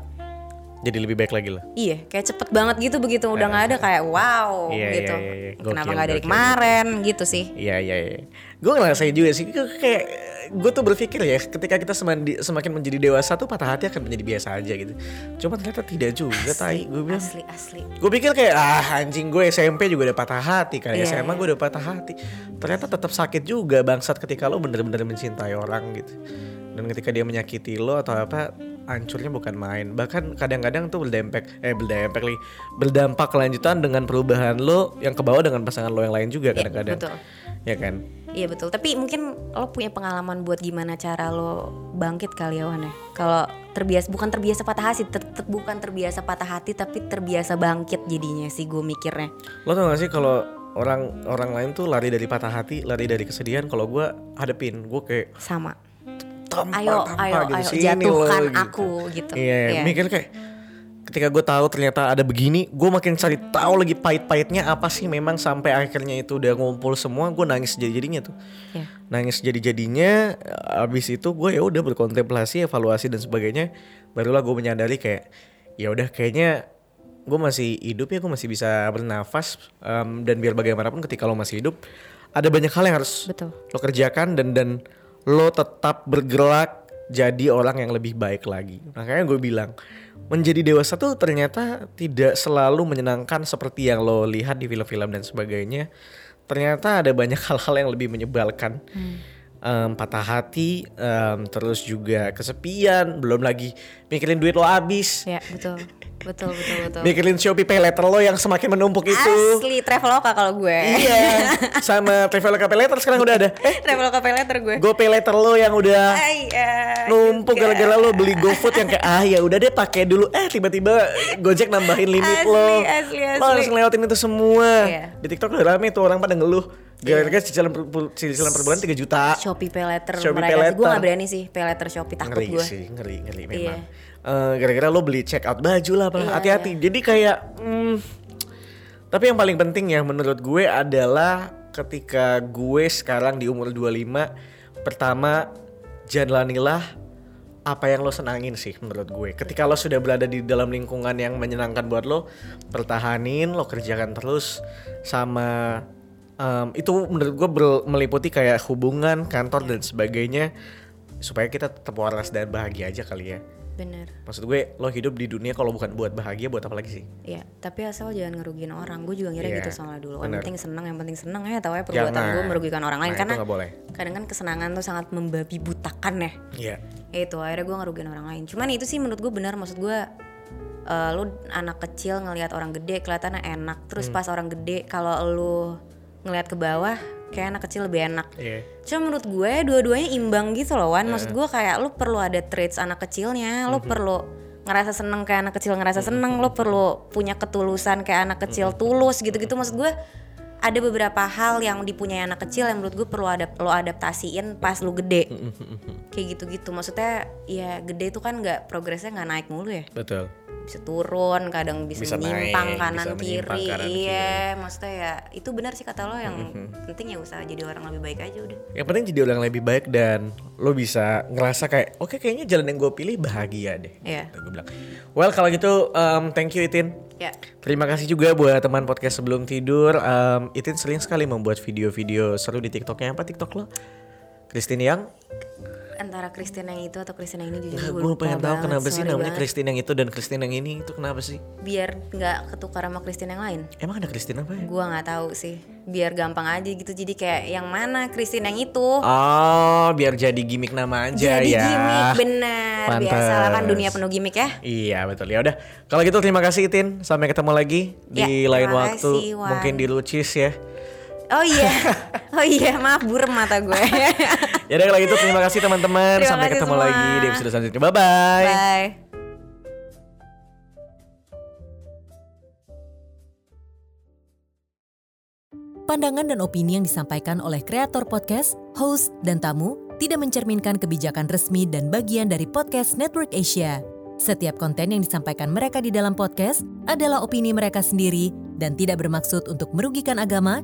[0.82, 1.62] Jadi lebih baik lagi lah.
[1.74, 5.14] Iya, kayak cepet banget gitu begitu udah nggak ada kayak wow Iya, gitu.
[5.14, 5.52] iya, iya, iya.
[5.62, 7.54] Kenapa nggak dari kemarin gitu sih?
[7.54, 8.22] Iya iya iya.
[8.58, 9.46] Gue ngerasain juga sih.
[9.50, 10.04] Kayak
[10.52, 14.24] gue tuh berpikir ya, ketika kita semandi- semakin menjadi dewasa tuh patah hati akan menjadi
[14.26, 14.94] biasa aja gitu.
[15.38, 16.84] Cuma ternyata tidak juga, tai.
[16.84, 17.22] Gue bilang.
[17.22, 17.82] Asli asli.
[17.98, 21.34] Gue pikir kayak ah anjing gue SMP juga udah patah hati kan Iya, SMA iya.
[21.34, 22.14] gue udah patah hati
[22.58, 26.14] ternyata tetap sakit juga bangsat ketika lo bener-bener mencintai orang gitu
[26.72, 28.54] dan ketika dia menyakiti lo atau apa
[28.90, 32.40] hancurnya bukan main bahkan kadang-kadang tuh berdampak eh berdampak lagi
[32.78, 36.58] berdampak kelanjutan dengan perubahan lo yang ke bawah dengan pasangan lo yang lain juga Iya,
[36.66, 37.16] kadang-kadang betul.
[37.66, 37.96] ya kan
[38.32, 38.72] Iya betul.
[38.72, 41.68] Tapi mungkin lo punya pengalaman buat gimana cara lo
[42.00, 42.92] bangkit kali ya Wan ya.
[43.12, 43.44] Kalau
[43.76, 48.64] terbiasa bukan terbiasa patah hati, tetep bukan terbiasa patah hati tapi terbiasa bangkit jadinya sih
[48.72, 49.36] gue mikirnya.
[49.68, 50.48] lo tau gak sih kalau
[50.80, 54.08] orang orang lain tuh lari dari patah hati lari dari kesedihan kalau gue
[54.40, 55.76] hadepin gue kayak Sama.
[56.52, 59.34] Tampar Ayo, tampar ayo, gitu ayo, sini jatuhkan lo, aku, gitu.
[59.34, 59.82] iya, Iya.
[59.82, 60.28] mikir kayak
[61.02, 65.36] ketika gue tahu ternyata ada begini gue makin cari tahu lagi pahit-pahitnya apa sih memang
[65.36, 68.36] sampai akhirnya itu udah ngumpul semua gue nangis jadi jadinya tuh
[68.72, 68.86] Iya.
[69.10, 70.38] nangis jadi jadinya
[70.78, 73.76] abis itu gue ya udah berkontemplasi evaluasi dan sebagainya
[74.14, 75.28] barulah gue menyadari kayak
[75.76, 76.70] ya udah kayaknya
[77.22, 81.60] gue masih hidup ya gue masih bisa bernafas em, dan biar bagaimanapun ketika lo masih
[81.60, 81.76] hidup
[82.32, 83.52] ada banyak hal yang harus Betul.
[83.52, 84.70] lo kerjakan dan dan
[85.28, 86.82] lo tetap bergerak
[87.12, 88.80] jadi orang yang lebih baik lagi.
[88.96, 89.76] Makanya gue bilang
[90.32, 95.92] menjadi dewasa tuh ternyata tidak selalu menyenangkan seperti yang lo lihat di film-film dan sebagainya.
[96.48, 98.80] Ternyata ada banyak hal-hal yang lebih menyebalkan
[99.62, 105.78] Em, patah hati em, terus juga kesepian belum lagi mikirin duit lo habis Ya betul.
[106.20, 107.02] Betul betul betul.
[107.02, 110.78] mikirin Shopee Pay Later lo yang semakin menumpuk itu Asli Traveloka kalau gue.
[110.96, 114.76] iya sama Traveloka Pay Later sekarang udah ada eh Traveloka pay letter gue.
[114.78, 119.02] Go Pay Later lo yang udah Ay, ya, numpuk gara-gara lo beli GoFood yang kayak
[119.04, 120.94] ah ya udah deh pakai dulu eh tiba-tiba
[121.38, 123.46] Gojek nambahin limit Asli, lo asli, lo asli.
[123.48, 125.06] harus ngelewatin itu semua Iya.
[125.18, 126.70] di TikTok udah rame tuh orang pada ngeluh
[127.02, 127.82] gara-gara cicilan per,
[128.14, 129.34] cicilan per bulan 3 juta.
[129.42, 130.78] Shopee pay letter Shopee mereka Pay sih.
[130.78, 132.64] Gue gak berani sih pay letter Shopee takut ngeri gue.
[132.64, 133.82] sih ngeri ngeri memang.
[133.82, 134.10] Iya.
[134.22, 136.26] Eh, gara-gara lo beli check out baju lah apalah.
[136.30, 136.72] Iya, hati-hati.
[136.78, 137.94] jadi kayak hmm,
[139.10, 145.50] tapi yang paling penting ya menurut gue adalah ketika gue sekarang di umur 25 pertama
[146.06, 147.02] jalanilah
[147.62, 149.30] apa yang lo senangin sih menurut gue.
[149.34, 152.30] Ketika lo sudah berada di dalam lingkungan yang menyenangkan buat lo
[152.70, 154.62] pertahanin lo kerjakan terus
[155.02, 155.82] sama
[156.42, 157.50] em, itu menurut gue
[157.86, 160.50] meliputi kayak hubungan kantor dan sebagainya
[161.18, 163.40] supaya kita tetap waras dan bahagia aja kali ya
[163.72, 164.10] Bener.
[164.22, 167.42] maksud gue lo hidup di dunia kalau bukan buat bahagia buat apa lagi sih Ya,
[167.58, 169.06] tapi asal jangan ngerugiin orang.
[169.06, 170.20] Gue juga ngira Iya, gitu soalnya dulu.
[170.20, 171.58] Yang penting seneng, yang penting seneng ya.
[171.58, 172.36] Tahu ya perbuatan Jangan.
[172.36, 173.70] gue merugikan orang lain Nah, karena boleh.
[173.92, 176.32] kadang kan kesenangan tuh sangat membabi butakan ya.
[176.54, 176.76] iya
[177.10, 178.44] Ya itu akhirnya gue ngerugiin orang lain.
[178.44, 179.56] Cuman itu sih menurut gue benar.
[179.56, 179.98] Maksud gue
[180.84, 183.88] eh, lu anak kecil ngelihat orang gede kelihatannya enak.
[183.88, 184.14] Terus Hmm.
[184.14, 185.56] pas orang gede kalau lu
[186.22, 186.98] ngelihat ke bawah
[187.32, 188.28] kayak anak kecil lebih enak.
[188.36, 188.62] Iya.
[188.84, 191.08] Cuma menurut gue dua-duanya imbang gitu loh Wan.
[191.08, 194.28] Maksud gue kayak lu perlu ada traits anak kecilnya Lu perlu
[194.68, 199.24] ngerasa seneng kayak anak kecil ngerasa seneng Lu perlu punya ketulusan kayak anak kecil tulus
[199.24, 199.56] gitu-gitu.
[199.56, 199.92] Maksud gue
[200.62, 204.78] ada beberapa hal yang dipunyai anak kecil yang menurut gue perlu adap lo adaptasiin pas
[204.86, 205.26] lu gede
[206.14, 210.30] kayak gitu-gitu maksudnya ya gede itu kan nggak progresnya nggak naik mulu ya Betul.
[210.62, 215.50] bisa turun kadang bisa, Bisa menyimpang naik, kanan bisa kiri kanan iya maksudnya ya itu
[215.50, 218.86] benar sih kata lo yang penting ya usaha jadi orang lebih baik aja udah Yang
[218.86, 220.30] penting jadi orang lebih baik dan
[220.62, 223.98] lo bisa ngerasa kayak oke kayaknya jalan yang gue pilih bahagia deh.
[224.06, 224.30] Iya.
[224.30, 224.68] Gue bilang.
[225.18, 226.94] Well kalau gitu um, thank you Itin.
[227.22, 229.94] Ya Terima kasih juga buat teman podcast sebelum tidur.
[230.02, 233.14] Um, Itin sering sekali membuat video-video seru di TikToknya.
[233.14, 233.70] Apa TikTok lo?
[234.50, 235.02] Christine Yang?
[236.02, 238.64] Antara Kristen yang itu atau Kristen yang ini jujur Nah, gue gue pengen tahu banget,
[238.64, 239.38] kenapa sih namanya banget.
[239.38, 241.38] Christine yang itu dan Christine yang ini itu kenapa sih?
[241.62, 244.64] biar nggak ketukar sama Kristen yang lain Emang ada Christine apa ya?
[244.64, 248.90] gue nggak tahu sih biar gampang aja gitu jadi kayak yang mana Kristen yang itu
[249.02, 251.62] Oh, biar jadi gimmick nama aja jadi ya.
[251.64, 255.56] gimmick benar biasa kan dunia penuh gimmick ya Iya betul ya udah.
[255.86, 257.02] Kalau gitu terima kasih Itin.
[257.02, 258.98] Sampai ketemu lagi Ya, di lain waktu.
[259.12, 259.50] kasih, Wan.
[259.52, 260.52] Mungkin di Lucis ya.
[261.32, 261.72] Oh iya
[262.36, 263.82] oh iya maaf burem mata gue
[264.72, 266.24] Ya udah kalau gitu terima kasih teman-teman.
[266.24, 266.88] Sampai kasih ketemu semua.
[266.88, 267.82] lagi di episode selanjutnya.
[267.84, 268.48] Bye bye.
[268.48, 268.88] bye
[275.92, 281.68] Pandangan dan opini yang disampaikan oleh kreator podcast, host, dan tamu tidak mencerminkan kebijakan resmi
[281.68, 283.84] dan bagian dari podcast Network Asia.
[284.16, 289.52] Setiap konten yang disampaikan mereka di dalam podcast adalah opini mereka sendiri dan tidak bermaksud
[289.52, 290.64] untuk merugikan agama,